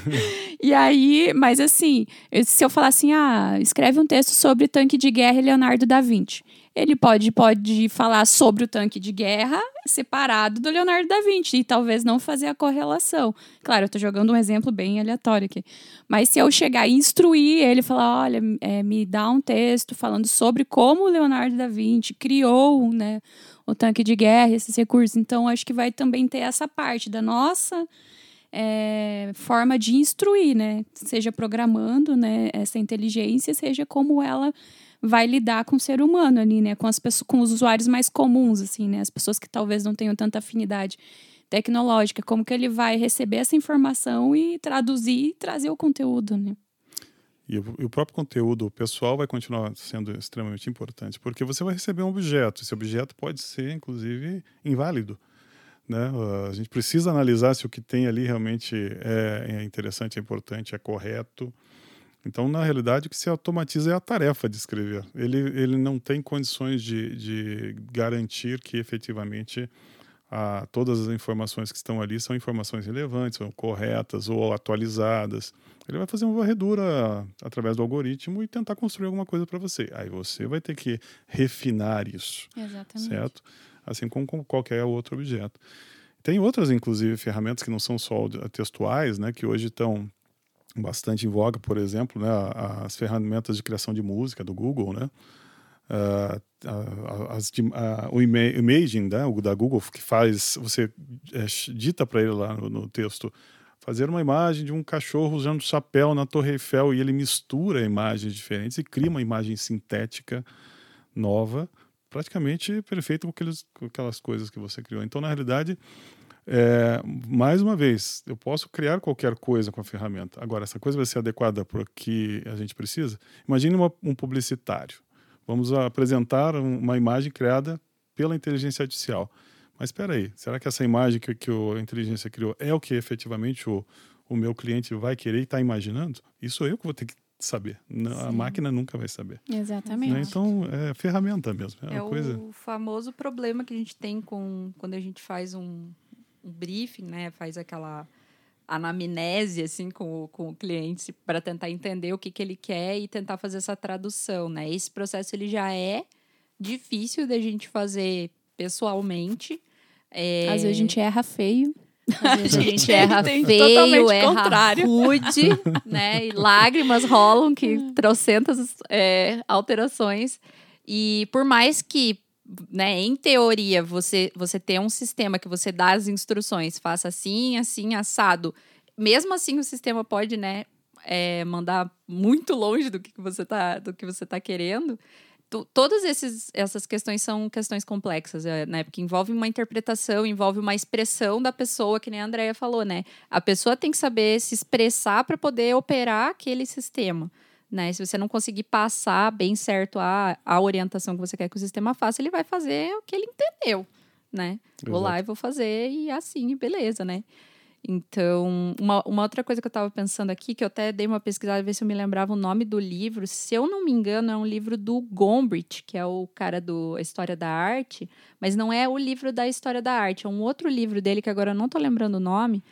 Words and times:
e 0.62 0.74
aí, 0.74 1.32
mas 1.36 1.60
assim, 1.60 2.08
se 2.44 2.66
eu 2.66 2.70
falar 2.70 2.88
assim, 2.88 3.14
ah, 3.14 3.58
escreve 3.62 4.00
um 4.00 4.08
texto 4.08 4.32
sobre 4.32 4.68
tanque 4.68 4.98
de 4.98 5.12
guerra 5.12 5.40
e 5.40 5.44
Leonardo 5.44 5.86
da 5.86 6.02
Vinci, 6.02 6.44
ele 6.74 6.96
pode, 6.96 7.32
pode 7.32 7.90
falar 7.90 8.26
sobre 8.26 8.64
o 8.64 8.68
tanque 8.68 9.00
de 9.00 9.12
guerra 9.12 9.62
separado 9.86 10.62
do 10.62 10.70
Leonardo 10.70 11.08
da 11.08 11.22
Vinci 11.22 11.58
e 11.58 11.64
talvez 11.64 12.04
não 12.04 12.18
fazer 12.18 12.48
a 12.48 12.56
correlação. 12.56 13.36
Claro, 13.62 13.84
eu 13.84 13.86
estou 13.88 14.00
jogando 14.00 14.32
um 14.32 14.36
exemplo 14.36 14.72
bem 14.72 15.00
aleatório 15.00 15.46
aqui. 15.46 15.66
Mas 16.08 16.30
se 16.30 16.40
eu 16.40 16.50
chegar 16.50 16.88
e 16.88 16.94
instruir 16.94 17.62
ele, 17.62 17.82
falar, 17.82 18.22
olha, 18.24 18.42
é, 18.62 18.82
me 18.84 19.06
dá 19.06 19.30
um 19.30 19.42
texto 19.42 19.94
falando 19.94 20.28
sobre 20.28 20.64
como 20.64 21.04
o 21.04 21.10
Leonardo 21.10 21.58
da 21.58 21.68
Vinci 21.68 22.14
criou 22.14 22.92
né, 22.94 23.22
o 23.66 23.76
tanque 23.76 24.04
de 24.04 24.16
guerra, 24.16 24.54
esses 24.54 24.76
recursos. 24.76 25.18
Então, 25.18 25.48
acho 25.48 25.66
que 25.66 25.74
vai 25.74 25.92
também 25.92 26.26
ter 26.26 26.40
essa 26.40 26.70
parte 26.70 27.10
da 27.10 27.22
nossa 27.22 27.86
é, 28.52 29.32
forma 29.34 29.78
de 29.78 29.96
instruir, 29.96 30.56
né? 30.56 30.86
Seja 30.94 31.32
programando 31.32 32.16
né, 32.16 32.50
essa 32.54 32.78
inteligência, 32.78 33.54
seja 33.54 33.86
como 33.86 34.22
ela 34.22 34.54
vai 35.02 35.26
lidar 35.26 35.66
com 35.66 35.76
o 35.76 35.80
ser 35.80 36.02
humano 36.02 36.40
ali, 36.40 36.62
né? 36.62 36.76
Com 36.76 36.88
as 36.88 37.00
pessoas, 37.00 37.24
com 37.28 37.40
os 37.40 37.52
usuários 37.52 37.88
mais 37.88 38.08
comuns, 38.08 38.62
assim, 38.62 38.88
né? 38.88 39.00
As 39.00 39.10
pessoas 39.10 39.40
que 39.40 39.50
talvez 39.50 39.84
não 39.84 39.96
tenham 39.96 40.16
tanta 40.16 40.40
afinidade 40.40 40.98
tecnológica, 41.50 42.22
como 42.22 42.46
que 42.46 42.54
ele 42.54 42.70
vai 42.70 42.96
receber 42.96 43.38
essa 43.38 43.56
informação 43.56 44.36
e 44.36 44.58
traduzir 44.60 45.30
e 45.30 45.34
trazer 45.34 45.70
o 45.70 45.76
conteúdo, 45.76 46.38
né? 46.38 46.56
E 47.50 47.60
o, 47.60 47.76
e 47.80 47.84
o, 47.84 47.90
próprio 47.90 48.16
conteúdo 48.16 48.72
pessoal 48.72 49.18
vai 49.18 49.28
continuar 49.28 49.74
sendo 49.76 50.18
extremamente 50.18 50.70
importante, 50.70 51.20
porque 51.20 51.44
você 51.44 51.64
vai 51.66 51.74
receber 51.74 52.04
um 52.04 52.08
objeto. 52.08 52.62
Esse 52.62 52.74
objeto 52.74 53.14
pode 53.14 53.42
ser, 53.42 53.72
inclusive, 53.72 54.42
inválido. 54.64 55.20
Né? 55.86 56.10
A 56.48 56.54
gente 56.54 56.70
precisa 56.70 57.12
analisar 57.12 57.54
se 57.54 57.66
o 57.66 57.70
que 57.70 57.82
tem 57.82 58.08
ali 58.08 58.26
realmente 58.26 58.76
é, 59.02 59.58
é 59.58 59.64
interessante, 59.66 60.18
é 60.18 60.22
importante, 60.22 60.74
é 60.74 60.78
correto. 60.78 61.54
Então, 62.26 62.48
na 62.48 62.64
realidade, 62.64 63.08
o 63.08 63.10
que 63.10 63.18
se 63.18 63.30
automatiza 63.30 63.92
é 63.92 63.94
a 63.96 64.00
tarefa 64.00 64.48
de 64.48 64.56
escrever. 64.56 65.04
Ele, 65.16 65.38
ele 65.38 65.78
não 65.78 65.98
tem 65.98 66.22
condições 66.22 66.84
de, 66.84 67.16
de 67.16 67.76
garantir 67.92 68.60
que 68.60 68.78
efetivamente 68.78 69.70
a, 70.30 70.66
todas 70.72 71.02
as 71.02 71.14
informações 71.14 71.72
que 71.72 71.78
estão 71.78 72.02
ali 72.02 72.20
são 72.20 72.36
informações 72.36 72.86
relevantes, 72.86 73.38
são 73.38 73.52
corretas 73.52 74.30
ou 74.30 74.54
atualizadas. 74.54 75.54
Ele 75.90 75.98
vai 75.98 76.08
fazer 76.08 76.26
uma 76.26 76.40
varredura 76.40 77.28
através 77.44 77.76
do 77.76 77.82
algoritmo 77.82 78.42
e 78.42 78.48
tentar 78.48 78.76
construir 78.76 79.08
alguma 79.08 79.26
coisa 79.26 79.46
para 79.46 79.60
você. 79.60 79.90
Aí 79.94 80.10
você 80.10 80.46
vai 80.46 80.62
ter 80.62 80.76
que 80.76 81.00
refinar 81.28 82.08
isso. 82.08 82.48
Exatamente. 82.56 83.10
Certo? 83.10 83.44
Assim 83.86 84.08
como 84.08 84.26
com 84.26 84.44
qualquer 84.44 84.84
outro 84.86 85.16
objeto. 85.16 85.60
Tem 86.24 86.40
outras, 86.40 86.70
inclusive, 86.70 87.18
ferramentas 87.18 87.64
que 87.64 87.72
não 87.72 87.80
são 87.80 87.98
só 87.98 88.30
textuais, 88.52 89.18
né, 89.18 89.34
que 89.34 89.46
hoje 89.46 89.68
estão 89.68 90.08
bastante 90.76 91.26
em 91.26 91.30
voga, 91.30 91.60
por 91.60 91.78
exemplo, 91.78 92.22
né, 92.22 92.30
as 92.86 92.96
ferramentas 92.96 93.58
de 93.58 93.64
criação 93.64 93.94
de 93.94 94.02
música 94.02 94.44
do 94.44 94.54
Google, 94.54 94.94
né, 94.94 95.10
uh, 95.90 96.42
as, 97.30 97.50
uh, 97.50 98.10
o 98.12 98.22
Imaging, 98.22 99.10
né, 99.10 99.26
o 99.26 99.42
da 99.42 99.54
Google, 99.54 99.82
que 99.92 100.02
faz, 100.02 100.58
você 100.62 100.90
é, 101.34 101.46
dita 101.74 102.06
para 102.06 102.22
ele 102.22 102.32
lá 102.32 102.54
no, 102.56 102.70
no, 102.70 102.90
texto, 102.90 103.32
fazer 103.80 104.10
uma 104.10 104.22
imagem 104.22 104.64
de 104.64 104.72
um 104.72 104.84
cachorro 104.84 105.36
usando 105.36 105.62
chapéu 105.62 106.14
na 106.14 106.26
Torre 106.26 106.52
Eiffel 106.52 106.94
e 106.94 107.00
ele 107.00 107.12
mistura 107.12 107.84
imagens 107.84 108.34
diferentes 108.34 108.78
e 108.78 108.84
cria 108.84 109.10
uma 109.10 109.22
imagem 109.22 109.56
sintética 109.56 110.46
nova, 111.16 111.70
praticamente 112.10 112.82
perfeita 112.84 113.26
com, 113.26 113.32
aqueles, 113.32 113.66
com 113.74 113.86
aquelas 113.86 114.20
coisas 114.20 114.50
que 114.50 114.60
você 114.60 114.82
criou. 114.82 115.04
Então, 115.04 115.20
na 115.20 115.28
realidade, 115.28 115.78
é, 116.48 117.02
mais 117.28 117.62
uma 117.62 117.76
vez, 117.76 118.24
eu 118.26 118.36
posso 118.36 118.70
criar 118.70 119.00
qualquer 119.00 119.36
coisa 119.36 119.72
com 119.72 119.80
a 119.80 119.84
ferramenta. 119.84 120.44
Agora, 120.44 120.64
essa 120.64 120.80
coisa 120.80 120.98
vai 120.98 121.06
ser 121.06 121.20
adequada 121.20 121.64
para 121.64 121.82
o 121.82 121.86
que 121.96 122.44
a 122.46 122.56
gente 122.56 122.74
precisa? 122.74 123.20
Imagine 123.48 123.76
uma, 123.76 123.92
um 124.04 124.16
publicitário. 124.16 124.98
Vamos 125.46 125.72
apresentar 125.72 126.56
uma 126.56 126.98
imagem 126.98 127.32
criada 127.32 127.80
pela 128.16 128.36
inteligência 128.36 128.84
artificial. 128.84 129.32
Mas 129.78 129.90
espera 129.90 130.14
aí, 130.14 130.32
será 130.36 130.60
que 130.60 130.68
essa 130.68 130.84
imagem 130.84 131.20
que, 131.20 131.34
que 131.34 131.50
a 131.50 131.80
inteligência 131.80 132.30
criou 132.30 132.56
é 132.60 132.74
o 132.74 132.80
que 132.80 132.94
efetivamente 132.94 133.70
o, 133.70 133.86
o 134.30 134.36
meu 134.36 134.54
cliente 134.54 134.94
vai 134.94 135.16
querer 135.16 135.40
e 135.40 135.44
está 135.44 135.60
imaginando? 135.60 136.22
Isso 136.42 136.66
eu 136.66 136.78
que 136.78 136.84
vou 136.84 136.94
ter 136.94 137.06
que 137.06 137.16
saber. 137.40 137.80
Sim. 137.90 138.08
A 138.28 138.32
máquina 138.32 138.72
nunca 138.72 138.98
vai 138.98 139.08
saber. 139.08 139.42
Exatamente. 139.50 140.14
Né? 140.14 140.22
Então, 140.22 140.64
é 140.72 140.94
ferramenta 140.94 141.54
mesmo. 141.54 141.80
É, 141.90 141.98
é 141.98 142.00
coisa... 142.00 142.38
o 142.38 142.52
famoso 142.52 143.12
problema 143.12 143.64
que 143.64 143.74
a 143.74 143.78
gente 143.78 143.96
tem 143.96 144.22
com 144.22 144.72
quando 144.78 144.94
a 144.94 145.00
gente 145.00 145.22
faz 145.22 145.54
um, 145.54 145.90
um 146.44 146.52
briefing, 146.52 147.06
né? 147.06 147.32
Faz 147.32 147.58
aquela 147.58 148.08
anamnese 148.68 149.64
assim 149.64 149.92
com 149.92 150.24
o, 150.24 150.28
com 150.30 150.50
o 150.50 150.56
cliente 150.56 151.12
para 151.12 151.42
tentar 151.42 151.70
entender 151.70 152.14
o 152.14 152.18
que, 152.18 152.32
que 152.32 152.42
ele 152.42 152.56
quer 152.56 152.98
e 152.98 153.08
tentar 153.08 153.38
fazer 153.38 153.58
essa 153.58 153.76
tradução, 153.76 154.48
né? 154.48 154.70
Esse 154.70 154.90
processo 154.90 155.36
ele 155.36 155.50
já 155.50 155.74
é 155.74 156.06
difícil 156.60 157.28
da 157.28 157.38
gente 157.40 157.68
fazer 157.68 158.30
pessoalmente. 158.56 159.62
É... 160.10 160.48
Às 160.48 160.62
vezes 160.62 160.78
a 160.78 160.80
gente 160.80 161.00
erra 161.00 161.24
feio. 161.24 161.76
Às 162.22 162.42
vezes 162.42 162.58
a 162.58 162.62
gente 162.62 162.92
erra 162.92 163.24
feio, 163.24 164.12
erra 164.12 164.28
contrário. 164.28 164.88
rude, 164.88 165.50
né? 165.86 166.28
E 166.28 166.32
lágrimas 166.32 167.04
rolam, 167.04 167.54
que 167.54 167.78
trocentas 167.94 168.76
é, 168.90 169.42
alterações. 169.48 170.40
E 170.88 171.28
por 171.32 171.44
mais 171.44 171.82
que 171.82 172.21
né, 172.70 173.00
em 173.00 173.16
teoria, 173.16 173.82
você, 173.82 174.32
você 174.36 174.60
ter 174.60 174.80
um 174.80 174.90
sistema 174.90 175.40
que 175.40 175.48
você 175.48 175.72
dá 175.72 175.94
as 175.94 176.08
instruções, 176.08 176.80
faça 176.80 177.08
assim, 177.08 177.58
assim, 177.58 177.96
assado. 177.96 178.54
Mesmo 178.98 179.34
assim, 179.34 179.60
o 179.60 179.64
sistema 179.64 180.04
pode, 180.04 180.38
né, 180.38 180.66
é, 181.06 181.44
mandar 181.46 181.90
muito 182.08 182.54
longe 182.54 182.90
do 182.90 183.00
que 183.00 183.12
você 183.18 183.46
tá, 183.46 183.80
do 183.80 183.94
que 183.94 184.06
você 184.06 184.26
tá 184.26 184.40
querendo. 184.40 185.00
todas 185.74 186.04
esses, 186.04 186.50
essas 186.54 186.86
questões 186.86 187.22
são 187.22 187.50
questões 187.50 187.84
complexas, 187.84 188.46
é, 188.46 188.66
né? 188.66 188.84
Porque 188.84 189.02
envolve 189.02 189.32
uma 189.34 189.48
interpretação, 189.48 190.26
envolve 190.26 190.60
uma 190.60 190.74
expressão 190.74 191.42
da 191.42 191.52
pessoa, 191.52 192.00
que 192.00 192.10
nem 192.10 192.22
a 192.22 192.26
Andrea 192.26 192.54
falou, 192.54 192.86
né? 192.86 193.04
A 193.30 193.42
pessoa 193.42 193.76
tem 193.76 193.92
que 193.92 193.98
saber 193.98 194.40
se 194.40 194.56
expressar 194.56 195.24
para 195.24 195.38
poder 195.38 195.76
operar 195.76 196.30
aquele 196.30 196.66
sistema. 196.66 197.30
Né? 197.72 197.94
Se 197.94 198.06
você 198.06 198.18
não 198.18 198.28
conseguir 198.28 198.64
passar 198.64 199.32
bem 199.32 199.56
certo 199.56 199.98
a, 199.98 200.38
a 200.46 200.60
orientação 200.60 201.16
que 201.16 201.22
você 201.22 201.38
quer 201.38 201.48
que 201.48 201.56
o 201.56 201.60
sistema 201.60 201.94
faça, 201.94 202.22
ele 202.22 202.30
vai 202.30 202.44
fazer 202.44 202.94
o 202.96 203.02
que 203.02 203.16
ele 203.16 203.28
entendeu, 203.28 203.88
né? 204.32 204.60
Exato. 204.78 204.92
Vou 204.92 205.00
lá 205.00 205.20
e 205.20 205.24
vou 205.24 205.36
fazer 205.36 205.90
e 205.90 206.12
assim, 206.12 206.56
beleza, 206.58 207.06
né? 207.06 207.24
Então, 207.88 208.76
uma, 208.80 209.02
uma 209.08 209.24
outra 209.24 209.44
coisa 209.44 209.60
que 209.60 209.66
eu 209.66 209.70
estava 209.70 209.90
pensando 209.90 210.30
aqui, 210.30 210.54
que 210.54 210.64
eu 210.64 210.68
até 210.68 210.92
dei 210.92 211.08
uma 211.08 211.20
pesquisada, 211.20 211.64
ver 211.64 211.74
se 211.74 211.84
eu 211.84 211.88
me 211.88 211.96
lembrava 211.96 212.34
o 212.34 212.36
nome 212.36 212.64
do 212.64 212.80
livro. 212.80 213.26
Se 213.26 213.56
eu 213.56 213.68
não 213.68 213.84
me 213.84 213.92
engano, 213.92 214.32
é 214.32 214.38
um 214.38 214.46
livro 214.46 214.78
do 214.78 215.02
Gombrich, 215.02 215.84
que 215.84 215.98
é 215.98 216.06
o 216.06 216.28
cara 216.36 216.62
do 216.62 216.96
a 216.96 217.02
História 217.02 217.36
da 217.36 217.50
Arte, 217.50 218.08
mas 218.40 218.56
não 218.56 218.72
é 218.72 218.88
o 218.88 218.98
livro 218.98 219.34
da 219.34 219.48
História 219.48 219.82
da 219.82 219.94
Arte, 219.94 220.28
é 220.28 220.30
um 220.30 220.42
outro 220.42 220.70
livro 220.70 221.02
dele 221.02 221.22
que 221.22 221.30
agora 221.30 221.52
eu 221.52 221.56
não 221.56 221.66
estou 221.66 221.82
lembrando 221.82 222.16
o 222.16 222.20
nome, 222.20 222.64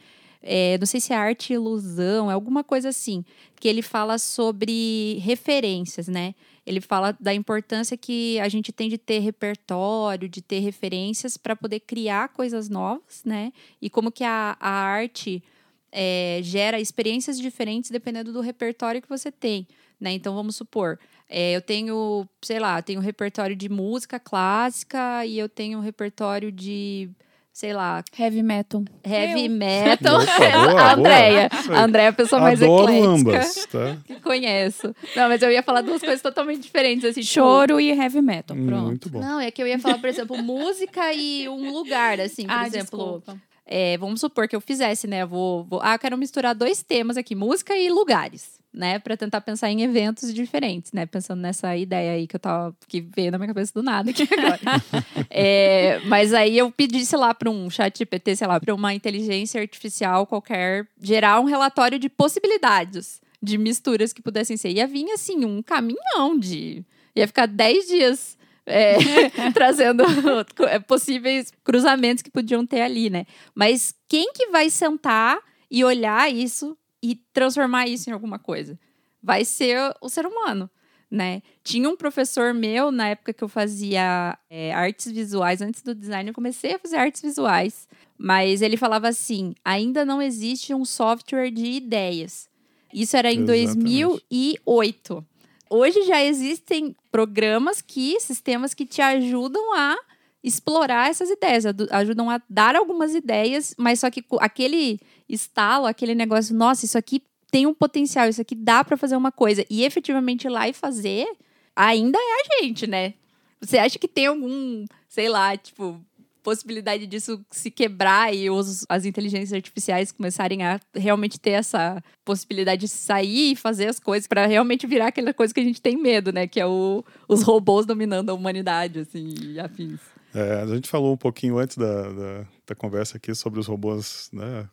é, 0.41 0.77
não 0.77 0.85
sei 0.85 0.99
se 0.99 1.13
é 1.13 1.15
arte 1.15 1.53
ilusão, 1.53 2.29
é 2.29 2.33
alguma 2.33 2.63
coisa 2.63 2.89
assim, 2.89 3.25
que 3.59 3.67
ele 3.67 3.81
fala 3.81 4.17
sobre 4.17 5.19
referências, 5.19 6.07
né? 6.07 6.33
Ele 6.65 6.79
fala 6.79 7.17
da 7.19 7.33
importância 7.33 7.97
que 7.97 8.39
a 8.39 8.47
gente 8.47 8.71
tem 8.71 8.89
de 8.89 8.97
ter 8.97 9.19
repertório, 9.19 10.29
de 10.29 10.41
ter 10.41 10.59
referências 10.59 11.35
para 11.35 11.55
poder 11.55 11.81
criar 11.81 12.29
coisas 12.29 12.69
novas, 12.69 13.23
né? 13.25 13.51
E 13.81 13.89
como 13.89 14.11
que 14.11 14.23
a, 14.23 14.55
a 14.59 14.69
arte 14.69 15.43
é, 15.91 16.39
gera 16.43 16.79
experiências 16.79 17.39
diferentes 17.39 17.89
dependendo 17.89 18.31
do 18.31 18.41
repertório 18.41 19.01
que 19.01 19.09
você 19.09 19.31
tem. 19.31 19.67
Né? 19.99 20.13
Então, 20.13 20.33
vamos 20.33 20.55
supor, 20.55 20.97
é, 21.27 21.55
eu 21.55 21.61
tenho, 21.61 22.27
sei 22.41 22.59
lá, 22.59 22.81
tenho 22.81 22.99
um 22.99 23.03
repertório 23.03 23.55
de 23.55 23.67
música 23.67 24.19
clássica 24.19 25.25
e 25.25 25.37
eu 25.37 25.49
tenho 25.49 25.77
um 25.77 25.81
repertório 25.81 26.51
de 26.51 27.09
sei 27.59 27.73
lá. 27.73 28.01
Heavy 28.17 28.41
metal. 28.41 28.85
Heavy 29.03 29.47
eu. 29.47 29.51
metal. 29.51 30.21
Opa, 30.21 30.67
boa, 30.67 30.79
a 30.81 30.93
Andrea. 30.93 31.49
A 31.69 31.83
Andrea 31.83 32.05
é 32.05 32.07
a 32.07 32.13
pessoa 32.13 32.41
mais 32.41 32.63
Adoro 32.63 32.89
eclética. 32.89 33.09
ambas, 33.09 33.65
tá? 33.65 33.97
Que 34.07 34.15
conheço. 34.21 34.95
Não, 35.13 35.27
mas 35.27 35.41
eu 35.41 35.51
ia 35.51 35.61
falar 35.61 35.81
duas 35.81 35.99
coisas 35.99 36.21
totalmente 36.21 36.61
diferentes. 36.61 37.03
Assim, 37.03 37.19
tipo 37.19 37.33
Choro 37.33 37.77
tipo... 37.77 37.81
e 37.81 37.89
heavy 37.91 38.21
metal. 38.21 38.55
Hum, 38.55 38.65
Pronto. 38.65 38.85
Muito 38.85 39.09
bom. 39.09 39.19
Não, 39.19 39.41
é 39.41 39.51
que 39.51 39.61
eu 39.61 39.67
ia 39.67 39.77
falar, 39.77 39.97
por 39.97 40.07
exemplo, 40.07 40.37
música 40.41 41.11
e 41.13 41.49
um 41.49 41.73
lugar, 41.73 42.21
assim, 42.21 42.45
por 42.45 42.55
ah, 42.55 42.65
exemplo. 42.65 43.21
É, 43.65 43.97
vamos 43.97 44.21
supor 44.21 44.47
que 44.47 44.55
eu 44.55 44.61
fizesse, 44.61 45.05
né? 45.05 45.25
Vou, 45.25 45.65
vou, 45.65 45.81
ah, 45.83 45.95
eu 45.95 45.99
quero 45.99 46.17
misturar 46.17 46.55
dois 46.55 46.81
temas 46.81 47.17
aqui, 47.17 47.35
música 47.35 47.75
e 47.75 47.89
lugares 47.89 48.58
né, 48.73 48.99
para 48.99 49.17
tentar 49.17 49.41
pensar 49.41 49.69
em 49.71 49.81
eventos 49.81 50.33
diferentes, 50.33 50.91
né, 50.91 51.05
pensando 51.05 51.41
nessa 51.41 51.75
ideia 51.75 52.13
aí 52.13 52.27
que 52.27 52.35
eu 52.35 52.39
tava 52.39 52.75
que 52.87 53.01
veio 53.01 53.31
na 53.31 53.37
minha 53.37 53.47
cabeça 53.47 53.73
do 53.73 53.81
nada 53.81 54.11
aqui 54.11 54.27
agora. 54.31 54.59
é, 55.29 55.99
mas 56.05 56.33
aí 56.33 56.57
eu 56.57 56.71
pedi, 56.71 57.05
sei 57.05 57.17
lá, 57.17 57.33
para 57.33 57.49
um 57.49 57.69
chat 57.69 57.97
GPT, 57.97 58.35
sei 58.35 58.47
lá, 58.47 58.59
para 58.59 58.73
uma 58.73 58.93
inteligência 58.93 59.59
artificial 59.59 60.27
qualquer 60.27 60.87
gerar 61.01 61.39
um 61.39 61.45
relatório 61.45 61.97
de 61.97 62.09
possibilidades 62.09 63.21
de 63.41 63.57
misturas 63.57 64.13
que 64.13 64.21
pudessem 64.21 64.57
ser. 64.57 64.69
Ia 64.71 64.85
vir 64.85 65.09
assim 65.11 65.45
um 65.45 65.61
caminhão 65.63 66.37
de 66.37 66.83
ia 67.15 67.27
ficar 67.27 67.47
10 67.47 67.87
dias 67.87 68.37
é, 68.65 68.97
trazendo 69.53 70.03
possíveis 70.87 71.51
cruzamentos 71.63 72.21
que 72.21 72.29
podiam 72.29 72.65
ter 72.65 72.81
ali, 72.81 73.09
né? 73.09 73.25
Mas 73.55 73.95
quem 74.07 74.31
que 74.33 74.47
vai 74.47 74.69
sentar 74.69 75.39
e 75.71 75.83
olhar 75.83 76.31
isso 76.31 76.77
e 77.01 77.15
transformar 77.33 77.87
isso 77.87 78.09
em 78.09 78.13
alguma 78.13 78.39
coisa. 78.39 78.79
Vai 79.21 79.45
ser 79.45 79.93
o 80.01 80.09
ser 80.09 80.25
humano. 80.25 80.69
né? 81.11 81.41
Tinha 81.63 81.89
um 81.89 81.97
professor 81.97 82.53
meu, 82.53 82.91
na 82.91 83.09
época 83.09 83.33
que 83.33 83.43
eu 83.43 83.49
fazia 83.49 84.37
é, 84.49 84.71
artes 84.73 85.11
visuais, 85.11 85.61
antes 85.61 85.81
do 85.81 85.95
design, 85.95 86.29
eu 86.29 86.33
comecei 86.35 86.75
a 86.75 86.79
fazer 86.79 86.97
artes 86.97 87.21
visuais. 87.21 87.87
Mas 88.17 88.61
ele 88.61 88.77
falava 88.77 89.07
assim: 89.07 89.55
ainda 89.65 90.05
não 90.05 90.21
existe 90.21 90.73
um 90.73 90.85
software 90.85 91.49
de 91.49 91.65
ideias. 91.65 92.47
Isso 92.93 93.15
era 93.17 93.31
em 93.31 93.43
Exatamente. 93.43 94.25
2008. 94.29 95.25
Hoje 95.69 96.01
já 96.03 96.23
existem 96.23 96.95
programas 97.11 97.81
que, 97.81 98.19
sistemas 98.19 98.73
que 98.73 98.85
te 98.85 99.01
ajudam 99.01 99.73
a 99.75 99.95
explorar 100.43 101.09
essas 101.09 101.29
ideias, 101.29 101.65
ajudam 101.91 102.29
a 102.29 102.41
dar 102.49 102.75
algumas 102.75 103.13
ideias, 103.13 103.75
mas 103.77 103.99
só 103.99 104.09
que 104.09 104.23
aquele 104.39 104.99
estalo, 105.27 105.85
aquele 105.85 106.15
negócio, 106.15 106.55
nossa, 106.55 106.85
isso 106.85 106.97
aqui 106.97 107.21
tem 107.51 107.65
um 107.65 107.73
potencial, 107.73 108.29
isso 108.29 108.41
aqui 108.41 108.55
dá 108.55 108.83
pra 108.83 108.97
fazer 108.97 109.15
uma 109.15 109.31
coisa 109.31 109.65
e 109.69 109.83
efetivamente 109.83 110.45
ir 110.45 110.49
lá 110.49 110.69
e 110.69 110.73
fazer, 110.73 111.27
ainda 111.75 112.17
é 112.17 112.21
a 112.21 112.63
gente, 112.63 112.87
né? 112.87 113.15
Você 113.59 113.77
acha 113.77 113.99
que 113.99 114.07
tem 114.07 114.27
algum, 114.27 114.85
sei 115.09 115.27
lá, 115.27 115.57
tipo, 115.57 115.99
possibilidade 116.41 117.05
disso 117.05 117.43
se 117.51 117.69
quebrar 117.69 118.33
e 118.33 118.49
os, 118.49 118.85
as 118.87 119.05
inteligências 119.05 119.53
artificiais 119.53 120.11
começarem 120.11 120.63
a 120.63 120.79
realmente 120.95 121.39
ter 121.39 121.51
essa 121.51 122.01
possibilidade 122.23 122.81
de 122.81 122.87
sair 122.87 123.51
e 123.51 123.55
fazer 123.55 123.87
as 123.87 123.99
coisas 123.99 124.27
pra 124.27 124.45
realmente 124.45 124.87
virar 124.87 125.07
aquela 125.07 125.33
coisa 125.33 125.53
que 125.53 125.59
a 125.59 125.63
gente 125.63 125.81
tem 125.81 125.97
medo, 125.97 126.31
né? 126.31 126.47
Que 126.47 126.59
é 126.59 126.65
o, 126.65 127.03
os 127.27 127.41
robôs 127.43 127.85
dominando 127.85 128.29
a 128.29 128.33
humanidade, 128.33 128.99
assim, 128.99 129.33
e 129.41 129.59
afins. 129.59 129.99
É, 130.33 130.61
a 130.61 130.67
gente 130.67 130.87
falou 130.87 131.13
um 131.13 131.17
pouquinho 131.17 131.57
antes 131.57 131.75
da, 131.75 132.03
da, 132.03 132.47
da 132.67 132.75
conversa 132.75 133.17
aqui 133.17 133.33
sobre 133.33 133.59
os 133.59 133.65
robôs 133.65 134.29
né, 134.31 134.69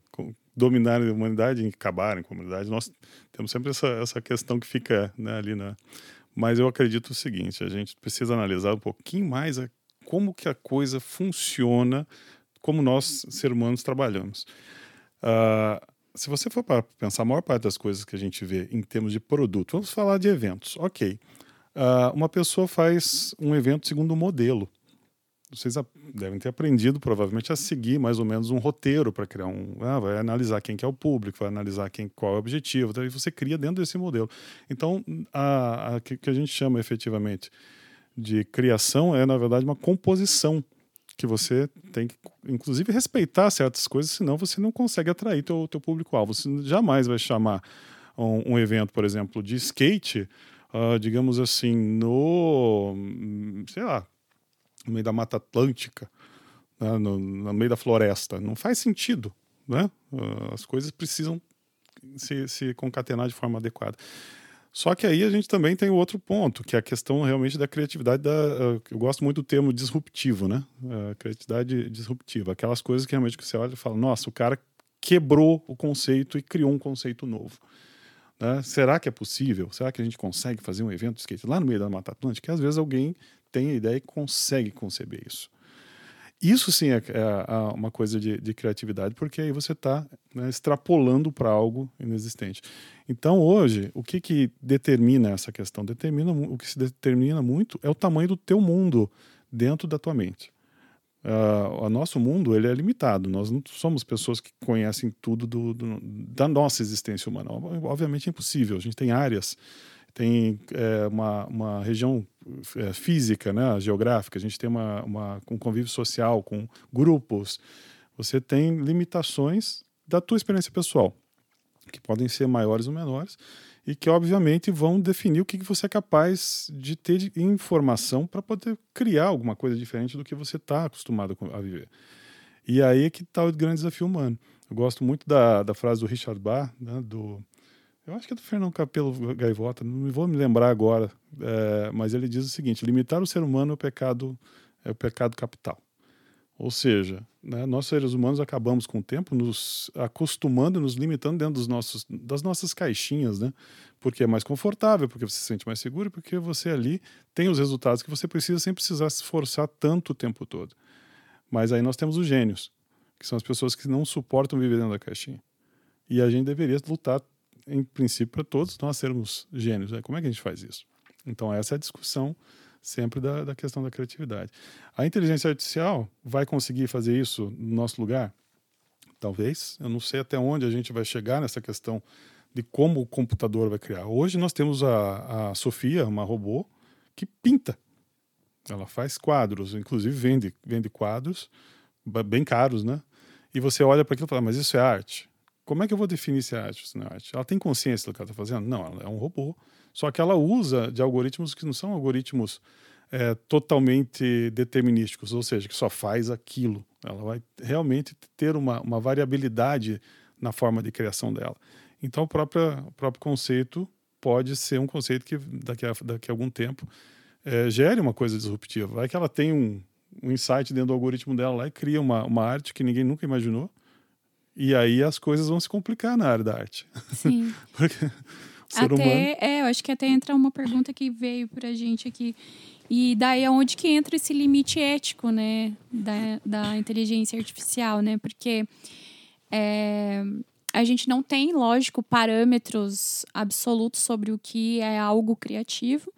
dominarem 0.55 1.09
a 1.09 1.13
humanidade 1.13 1.63
e 1.63 1.69
acabarem 1.69 2.23
com 2.23 2.35
a 2.35 2.37
humanidade. 2.37 2.71
Nós 2.71 2.91
temos 3.33 3.51
sempre 3.51 3.71
essa, 3.71 3.87
essa 3.87 4.21
questão 4.21 4.59
que 4.61 4.67
fica 4.67 5.13
né, 5.17 5.39
ali 5.39 5.55
na. 5.55 5.77
Mas 6.35 6.59
eu 6.59 6.69
acredito 6.69 7.11
o 7.11 7.15
seguinte: 7.15 7.65
a 7.65 7.69
gente 7.69 7.97
precisa 7.97 8.35
analisar 8.35 8.75
um 8.75 8.79
pouquinho 8.79 9.27
mais 9.27 9.59
a, 9.59 9.69
como 10.05 10.35
que 10.35 10.49
a 10.49 10.55
coisa 10.55 11.01
funciona, 11.01 12.07
como 12.61 12.83
nós, 12.83 13.25
seres 13.31 13.57
humanos, 13.57 13.83
trabalhamos. 13.83 14.47
Ah, 15.23 15.81
se 16.15 16.29
você 16.31 16.51
for 16.51 16.63
para 16.63 16.83
pensar, 16.83 17.23
a 17.23 17.27
maior 17.27 17.43
parte 17.43 17.63
das 17.63 17.77
coisas 17.77 18.05
que 18.05 18.17
a 18.17 18.19
gente 18.19 18.45
vê 18.45 18.69
em 18.71 18.83
termos 18.83 19.13
de 19.13 19.21
produto, 19.21 19.73
vamos 19.73 19.91
falar 19.91 20.19
de 20.19 20.29
eventos, 20.29 20.77
ok. 20.79 21.19
Ah, 21.75 22.13
uma 22.15 22.29
pessoa 22.29 22.69
faz 22.69 23.35
um 23.39 23.55
evento 23.55 23.89
segundo 23.89 24.13
um 24.13 24.17
modelo 24.17 24.69
vocês 25.51 25.75
devem 26.13 26.39
ter 26.39 26.49
aprendido 26.49 26.99
provavelmente 26.99 27.53
a 27.53 27.57
seguir 27.57 27.99
mais 27.99 28.19
ou 28.19 28.25
menos 28.25 28.51
um 28.51 28.59
roteiro 28.59 29.13
para 29.13 29.27
criar 29.27 29.47
um. 29.47 29.77
Ah, 29.81 30.01
vai 30.01 30.19
analisar 30.19 30.61
quem 30.61 30.77
que 30.77 30.85
é 30.85 30.89
o 30.89 30.93
público, 30.93 31.39
vai 31.39 31.49
analisar 31.49 31.89
quem, 31.89 32.09
qual 32.09 32.33
é 32.33 32.37
o 32.37 32.39
objetivo, 32.39 32.93
daí 32.93 33.09
você 33.09 33.31
cria 33.31 33.57
dentro 33.57 33.77
desse 33.83 33.97
modelo. 33.97 34.29
Então, 34.69 35.05
a, 35.33 35.97
a 35.97 36.01
que, 36.01 36.19
a 36.29 36.33
gente 36.33 36.51
chama 36.51 36.81
efetivamente 36.81 37.51
de 38.17 38.45
criação 38.45 39.15
é, 39.15 39.25
na 39.25 39.39
verdade, 39.39 39.65
uma 39.65 39.77
composição 39.77 40.65
que 41.17 41.27
você 41.27 41.69
tem 41.93 42.09
que, 42.09 42.17
inclusive, 42.47 42.93
respeitar 42.93 43.51
certas 43.51 43.87
coisas, 43.87 44.11
senão 44.11 44.37
você 44.37 44.61
não 44.61 44.73
consegue 44.73 45.11
atrair 45.11 45.43
teu, 45.43 45.67
teu 45.69 45.81
público-alvo. 45.81 46.35
Você 46.35 46.63
jamais 46.63 47.07
vai 47.07 47.19
chamar 47.19 47.63
um, 48.19 48.55
um 48.55 48.59
evento, 48.59 48.93
por 48.93 49.05
exemplo, 49.05 49.43
de 49.43 49.55
skate, 49.55 50.29
ah, 50.73 50.99
digamos 50.99 51.39
assim, 51.39 51.75
no, 51.75 52.95
sei 53.69 53.83
lá, 53.83 54.07
no 54.87 54.93
meio 54.93 55.05
da 55.05 55.13
Mata 55.13 55.37
Atlântica, 55.37 56.11
né, 56.81 56.99
no, 56.99 57.19
no 57.19 57.53
meio 57.53 57.71
da 57.71 57.77
floresta. 57.77 58.41
Não 58.41 58.55
faz 58.55 58.79
sentido. 58.79 59.33
Né? 59.67 59.91
Ah, 60.13 60.55
As 60.55 60.65
coisas 60.65 60.91
precisam 60.91 61.41
se, 62.17 62.47
se 62.49 62.75
concatenar 62.75 63.29
de 63.29 63.35
forma 63.35 63.59
adequada. 63.59 63.97
Só 64.73 64.95
que 64.95 65.07
aí 65.07 65.25
a 65.25 65.31
gente 65.31 65.49
também 65.49 65.75
tem 65.75 65.89
outro 65.89 66.19
ponto, 66.19 66.63
que 66.63 66.77
é 66.77 66.79
a 66.79 66.83
questão 66.83 67.23
realmente 67.23 67.57
da 67.57 67.67
criatividade. 67.67 68.23
Da, 68.23 68.31
ah, 68.31 68.81
eu 68.91 68.99
gosto 68.99 69.25
muito 69.25 69.37
do 69.37 69.43
termo 69.43 69.73
disruptivo, 69.73 70.47
né? 70.47 70.63
A 71.11 71.15
criatividade 71.15 71.89
disruptiva. 71.91 72.53
Aquelas 72.53 72.83
coisas 72.83 73.07
que 73.07 73.13
realmente 73.13 73.37
que 73.39 73.45
você 73.47 73.57
olha 73.57 73.73
e 73.73 73.77
fala, 73.77 73.97
nossa, 73.97 74.29
o 74.29 74.33
cara 74.33 74.59
quebrou 75.01 75.65
o 75.67 75.75
conceito 75.75 76.37
e 76.37 76.43
criou 76.43 76.71
um 76.71 76.79
conceito 76.79 77.27
novo. 77.27 77.59
né? 78.39 78.63
Será 78.63 79.01
que 79.01 79.09
é 79.09 79.13
possível? 79.13 79.71
Será 79.73 79.91
que 79.91 80.03
a 80.03 80.05
gente 80.05 80.19
consegue 80.19 80.63
fazer 80.63 80.83
um 80.83 80.93
evento 80.93 81.15
de 81.15 81.21
skate 81.21 81.47
lá 81.47 81.59
no 81.59 81.67
meio 81.67 81.79
da 81.79 81.89
Mata 81.89 82.13
Atlântica? 82.13 82.51
E 82.51 82.55
às 82.55 82.61
vezes 82.61 82.77
alguém 82.77 83.17
tem 83.57 83.71
a 83.71 83.75
ideia 83.75 83.97
e 83.97 84.01
consegue 84.01 84.71
conceber 84.71 85.23
isso. 85.27 85.49
Isso 86.43 86.71
sim 86.71 86.91
é, 86.91 86.97
é- 86.97 87.45
é 87.49 87.75
uma 87.75 87.91
coisa 87.91 88.21
de, 88.21 88.39
de 88.39 88.53
criatividade, 88.53 89.15
porque 89.15 89.41
aí 89.41 89.53
você 89.53 89.73
está 89.73 90.07
extrapolando 90.49 91.33
para 91.33 91.49
algo 91.49 91.91
inexistente. 91.99 92.61
Então, 93.09 93.39
hoje, 93.41 93.91
o 93.95 94.03
que, 94.03 94.21
que 94.21 94.51
determina 94.61 95.31
essa 95.31 95.51
questão? 95.51 95.83
Determina, 95.85 96.31
o 96.33 96.59
que 96.59 96.69
se 96.69 96.79
determina 96.79 97.41
muito 97.41 97.79
é 97.83 97.89
o 97.89 97.95
tamanho 97.95 98.29
do 98.29 98.37
teu 98.37 98.61
mundo 98.61 99.11
dentro 99.51 99.89
da 99.89 99.99
tua 99.99 100.13
mente. 100.13 100.53
Ah, 101.25 101.69
o 101.87 101.89
nosso 101.89 102.21
mundo 102.21 102.55
ele 102.55 102.69
é 102.69 102.75
limitado. 102.75 103.31
Nós 103.31 103.51
não 103.51 103.63
somos 103.71 104.05
pessoas 104.05 104.39
que 104.39 104.51
conhecem 104.65 105.11
tudo 105.23 105.47
do- 105.47 105.73
do- 105.73 106.01
da 106.35 106.47
nossa 106.47 106.83
existência 106.83 107.31
humana. 107.31 107.51
Obviamente 107.51 108.29
é 108.29 108.31
impossível. 108.31 108.77
A 108.77 108.81
gente 108.81 108.95
tem 108.95 109.11
áreas, 109.11 109.57
tem 110.13 110.61
é, 110.75 111.07
uma, 111.09 111.47
uma 111.47 111.83
região 111.83 112.25
física, 112.93 113.53
né, 113.53 113.79
geográfica. 113.81 114.39
A 114.39 114.41
gente 114.41 114.59
tem 114.59 114.69
uma, 114.69 115.03
uma, 115.05 115.43
um 115.51 115.59
convívio 115.59 115.89
social 115.89 116.43
com 116.43 116.69
grupos. 116.93 117.59
Você 118.17 118.41
tem 118.41 118.79
limitações 118.79 119.83
da 120.07 120.21
tua 120.21 120.37
experiência 120.37 120.71
pessoal, 120.71 121.17
que 121.93 122.01
podem 122.01 122.29
ser 122.29 122.47
maiores 122.47 122.87
ou 122.87 122.93
menores 122.93 123.37
e 123.87 123.95
que 123.95 124.11
obviamente 124.11 124.71
vão 124.71 125.01
definir 125.01 125.41
o 125.41 125.45
que 125.45 125.59
você 125.59 125.87
é 125.87 125.89
capaz 125.89 126.69
de 126.73 126.97
ter 126.97 127.19
de 127.19 127.33
informação 127.37 128.27
para 128.27 128.43
poder 128.43 128.77
criar 128.93 129.27
alguma 129.27 129.55
coisa 129.55 129.77
diferente 129.77 130.17
do 130.17 130.25
que 130.25 130.35
você 130.35 130.57
está 130.57 130.87
acostumado 130.87 131.37
a 131.53 131.61
viver. 131.61 131.89
E 132.67 132.83
aí 132.83 133.05
é 133.05 133.11
que 133.11 133.23
está 133.23 133.45
o 133.45 133.53
grande 133.53 133.77
desafio 133.77 134.07
humano. 134.07 134.37
Eu 134.69 134.75
gosto 134.75 135.05
muito 135.05 135.25
da, 135.27 135.63
da 135.63 135.73
frase 135.73 136.01
do 136.01 136.07
Richard 136.07 136.41
Barr, 136.41 136.75
né, 136.81 137.01
do, 137.01 137.41
eu 138.07 138.15
acho 138.15 138.27
que 138.27 138.33
é 138.33 138.37
do 138.37 138.43
Fernando 138.43 138.73
Capelo 138.73 139.35
Gaivota, 139.35 139.83
não 139.83 140.11
vou 140.13 140.29
me 140.29 140.37
lembrar 140.37 140.69
agora, 140.69 141.11
é, 141.41 141.91
mas 141.93 142.15
ele 142.15 142.29
diz 142.29 142.45
o 142.45 142.49
seguinte: 142.49 142.85
limitar 142.85 143.23
o 143.23 143.27
ser 143.27 143.43
humano 143.43 143.73
é 143.73 143.75
o 143.75 143.77
pecado, 143.77 144.39
é 144.85 144.91
o 144.91 144.95
pecado 144.95 145.37
capital. 145.37 145.81
Ou 146.59 146.71
seja, 146.71 147.23
né, 147.43 147.67
nós 147.67 147.87
seres 147.87 148.15
humanos 148.15 148.41
acabamos 148.41 148.87
com 148.87 149.01
o 149.01 149.03
tempo 149.03 149.35
nos 149.35 149.91
acostumando, 149.95 150.81
nos 150.81 150.95
limitando 150.95 151.39
dentro 151.39 151.55
dos 151.55 151.69
nossos, 151.69 152.07
das 152.09 152.43
nossas 152.43 152.73
caixinhas, 152.73 153.39
né? 153.39 153.53
Porque 154.01 154.25
é 154.25 154.27
mais 154.27 154.43
confortável, 154.43 155.07
porque 155.07 155.27
você 155.27 155.39
se 155.39 155.45
sente 155.45 155.67
mais 155.67 155.81
seguro, 155.81 156.11
porque 156.11 156.39
você 156.39 156.71
ali 156.71 157.03
tem 157.35 157.49
os 157.49 157.59
resultados 157.59 158.03
que 158.03 158.09
você 158.09 158.27
precisa 158.27 158.59
sem 158.59 158.73
precisar 158.73 159.11
se 159.11 159.17
esforçar 159.17 159.69
tanto 159.69 160.13
o 160.13 160.15
tempo 160.15 160.47
todo. 160.47 160.75
Mas 161.51 161.73
aí 161.73 161.83
nós 161.83 161.95
temos 161.95 162.17
os 162.17 162.27
gênios, 162.27 162.73
que 163.19 163.27
são 163.27 163.37
as 163.37 163.43
pessoas 163.43 163.75
que 163.75 163.87
não 163.87 164.05
suportam 164.05 164.59
viver 164.59 164.77
dentro 164.77 164.93
da 164.93 164.99
caixinha. 164.99 165.43
E 166.09 166.23
a 166.23 166.31
gente 166.31 166.47
deveria 166.47 166.79
lutar, 166.89 167.21
em 167.67 167.83
princípio, 167.83 168.29
para 168.33 168.45
todos 168.45 168.79
nós 168.79 168.97
sermos 168.97 169.49
gênios. 169.53 169.91
Né? 169.91 170.01
Como 170.03 170.17
é 170.17 170.21
que 170.21 170.27
a 170.27 170.31
gente 170.31 170.41
faz 170.41 170.63
isso? 170.63 170.87
Então, 171.27 171.53
essa 171.53 171.75
é 171.75 171.77
a 171.77 171.79
discussão 171.79 172.37
sempre 172.81 173.21
da, 173.21 173.45
da 173.45 173.55
questão 173.55 173.83
da 173.83 173.91
criatividade. 173.91 174.53
A 174.97 175.05
inteligência 175.05 175.51
artificial 175.51 176.09
vai 176.25 176.47
conseguir 176.47 176.87
fazer 176.87 177.19
isso 177.19 177.53
no 177.59 177.75
nosso 177.75 178.01
lugar? 178.01 178.33
Talvez. 179.19 179.77
Eu 179.81 179.89
não 179.89 179.99
sei 179.99 180.21
até 180.21 180.39
onde 180.39 180.65
a 180.65 180.71
gente 180.71 180.93
vai 180.93 181.05
chegar 181.05 181.41
nessa 181.41 181.61
questão 181.61 182.03
de 182.55 182.63
como 182.63 183.01
o 183.01 183.07
computador 183.07 183.69
vai 183.69 183.79
criar. 183.79 184.07
Hoje 184.07 184.39
nós 184.39 184.53
temos 184.53 184.83
a, 184.83 185.51
a 185.51 185.55
Sofia, 185.55 186.07
uma 186.07 186.23
robô, 186.23 186.65
que 187.15 187.27
pinta. 187.27 187.77
Ela 188.69 188.87
faz 188.87 189.19
quadros, 189.19 189.75
inclusive 189.75 190.15
vende, 190.15 190.55
vende 190.65 190.89
quadros 190.89 191.51
bem 192.25 192.45
caros, 192.45 192.85
né? 192.85 193.03
E 193.53 193.61
você 193.61 193.83
olha 193.83 194.05
para 194.05 194.15
aquilo 194.15 194.27
e 194.27 194.31
fala, 194.31 194.41
mas 194.41 194.57
isso 194.57 194.77
é 194.77 194.81
arte? 194.81 195.29
Como 195.67 195.83
é 195.83 195.89
que 195.89 195.93
eu 195.93 195.99
vou 195.99 196.07
definir 196.07 196.43
se 196.43 196.55
é 196.55 196.61
arte 196.61 196.83
ou 196.83 196.87
se 196.87 196.97
não 196.97 197.07
é 197.07 197.15
arte? 197.15 197.35
Ela 197.35 197.45
tem 197.45 197.59
consciência 197.59 198.11
do 198.11 198.15
que 198.15 198.23
ela 198.23 198.31
está 198.31 198.35
fazendo? 198.35 198.67
Não, 198.67 198.87
ela 198.87 199.03
é 199.03 199.09
um 199.09 199.19
robô. 199.19 199.55
Só 199.93 200.11
que 200.13 200.21
ela 200.21 200.37
usa 200.37 200.93
de 200.93 201.03
algoritmos 201.03 201.55
que 201.55 201.67
não 201.67 201.73
são 201.73 201.93
algoritmos 201.93 202.61
é, 203.11 203.35
totalmente 203.35 204.51
determinísticos, 204.51 205.33
ou 205.33 205.43
seja, 205.43 205.69
que 205.69 205.75
só 205.75 205.91
faz 205.91 206.31
aquilo. 206.31 206.87
Ela 207.05 207.23
vai 207.23 207.43
realmente 207.61 208.17
ter 208.37 208.55
uma, 208.55 208.81
uma 208.81 209.01
variabilidade 209.01 210.01
na 210.41 210.53
forma 210.53 210.83
de 210.83 210.93
criação 210.93 211.33
dela. 211.33 211.57
Então, 212.01 212.25
o 212.25 212.29
próprio, 212.29 212.79
o 212.87 212.93
próprio 212.93 213.21
conceito 213.21 213.89
pode 214.21 214.55
ser 214.55 214.79
um 214.79 214.87
conceito 214.87 215.25
que 215.25 215.37
daqui 215.37 215.85
a, 215.85 215.93
daqui 216.05 216.31
a 216.31 216.33
algum 216.33 216.49
tempo 216.49 216.87
é, 217.45 217.69
gere 217.71 218.01
uma 218.01 218.15
coisa 218.15 218.37
disruptiva. 218.37 218.95
Vai 218.95 219.09
que 219.09 219.17
ela 219.17 219.29
tem 219.29 219.53
um, 219.53 219.81
um 220.23 220.31
insight 220.31 220.73
dentro 220.73 220.89
do 220.89 220.93
algoritmo 220.93 221.35
dela 221.35 221.57
lá 221.57 221.67
e 221.67 221.71
cria 221.73 222.01
uma, 222.01 222.25
uma 222.25 222.45
arte 222.45 222.73
que 222.73 222.85
ninguém 222.85 223.03
nunca 223.03 223.25
imaginou. 223.25 223.71
E 224.57 224.75
aí 224.75 225.03
as 225.03 225.19
coisas 225.19 225.49
vão 225.49 225.61
se 225.61 225.69
complicar 225.69 226.17
na 226.17 226.29
área 226.29 226.45
da 226.45 226.55
arte. 226.55 226.87
Sim. 227.13 227.53
Porque 227.77 228.11
até, 228.75 228.95
humano. 228.95 229.37
é, 229.41 229.61
eu 229.61 229.67
acho 229.67 229.85
que 229.85 229.93
até 229.93 230.07
entra 230.07 230.35
uma 230.35 230.51
pergunta 230.51 230.93
que 230.93 231.11
veio 231.11 231.47
pra 231.47 231.73
gente 231.73 232.09
aqui. 232.09 232.35
E 232.89 233.15
daí 233.17 233.43
é 233.43 233.51
onde 233.51 233.77
que 233.77 233.89
entra 233.89 234.17
esse 234.17 234.33
limite 234.33 234.81
ético, 234.81 235.31
né, 235.31 235.73
da, 235.91 236.13
da 236.45 236.77
inteligência 236.77 237.39
artificial, 237.39 238.01
né? 238.01 238.17
Porque 238.17 238.67
é, 239.51 240.25
a 240.73 240.85
gente 240.85 241.09
não 241.09 241.23
tem, 241.23 241.53
lógico, 241.53 242.03
parâmetros 242.03 243.25
absolutos 243.35 244.01
sobre 244.01 244.31
o 244.31 244.39
que 244.39 244.81
é 244.81 244.99
algo 244.99 245.35
criativo, 245.35 246.13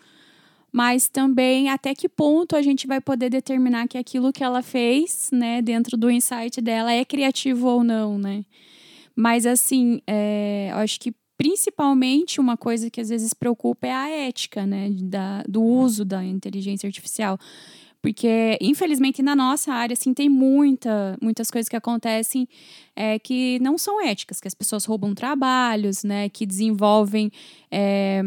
mas 0.79 1.09
também 1.09 1.69
até 1.69 1.93
que 1.93 2.09
ponto 2.09 2.55
a 2.55 2.63
gente 2.63 2.87
vai 2.87 3.01
poder 3.01 3.29
determinar 3.29 3.89
que 3.89 3.99
aquilo 3.99 4.33
que 4.33 4.45
ela 4.45 4.63
fez, 4.63 5.29
né, 5.33 5.61
dentro 5.61 5.97
do 5.97 6.09
insight 6.09 6.61
dela 6.61 6.93
é 6.93 7.05
criativo 7.05 7.67
ou 7.67 7.83
não, 7.83 8.17
né? 8.17 8.45
Mas 9.17 9.45
assim, 9.45 10.01
é, 10.07 10.69
eu 10.71 10.77
acho 10.77 11.01
que 11.01 11.13
principalmente 11.37 12.41
uma 12.41 12.57
coisa 12.57 12.89
que 12.89 13.01
às 13.01 13.09
vezes 13.09 13.35
preocupa 13.35 13.89
é 13.89 13.93
a 13.93 14.09
ética, 14.09 14.65
né, 14.65 14.89
da, 15.03 15.43
do 15.49 15.61
uso 15.61 16.05
da 16.05 16.25
inteligência 16.25 16.87
artificial. 16.87 17.37
Porque, 18.01 18.57
infelizmente, 18.61 19.21
na 19.21 19.35
nossa 19.35 19.73
área, 19.73 19.95
assim, 19.95 20.15
tem 20.15 20.29
muita, 20.29 21.19
muitas 21.21 21.51
coisas 21.51 21.69
que 21.69 21.75
acontecem 21.75 22.49
é, 22.95 23.19
que 23.19 23.59
não 23.59 23.77
são 23.77 24.01
éticas, 24.01 24.41
que 24.41 24.47
as 24.47 24.55
pessoas 24.55 24.85
roubam 24.85 25.13
trabalhos, 25.13 26.05
né? 26.05 26.29
Que 26.29 26.47
desenvolvem 26.47 27.33
é, 27.69 28.23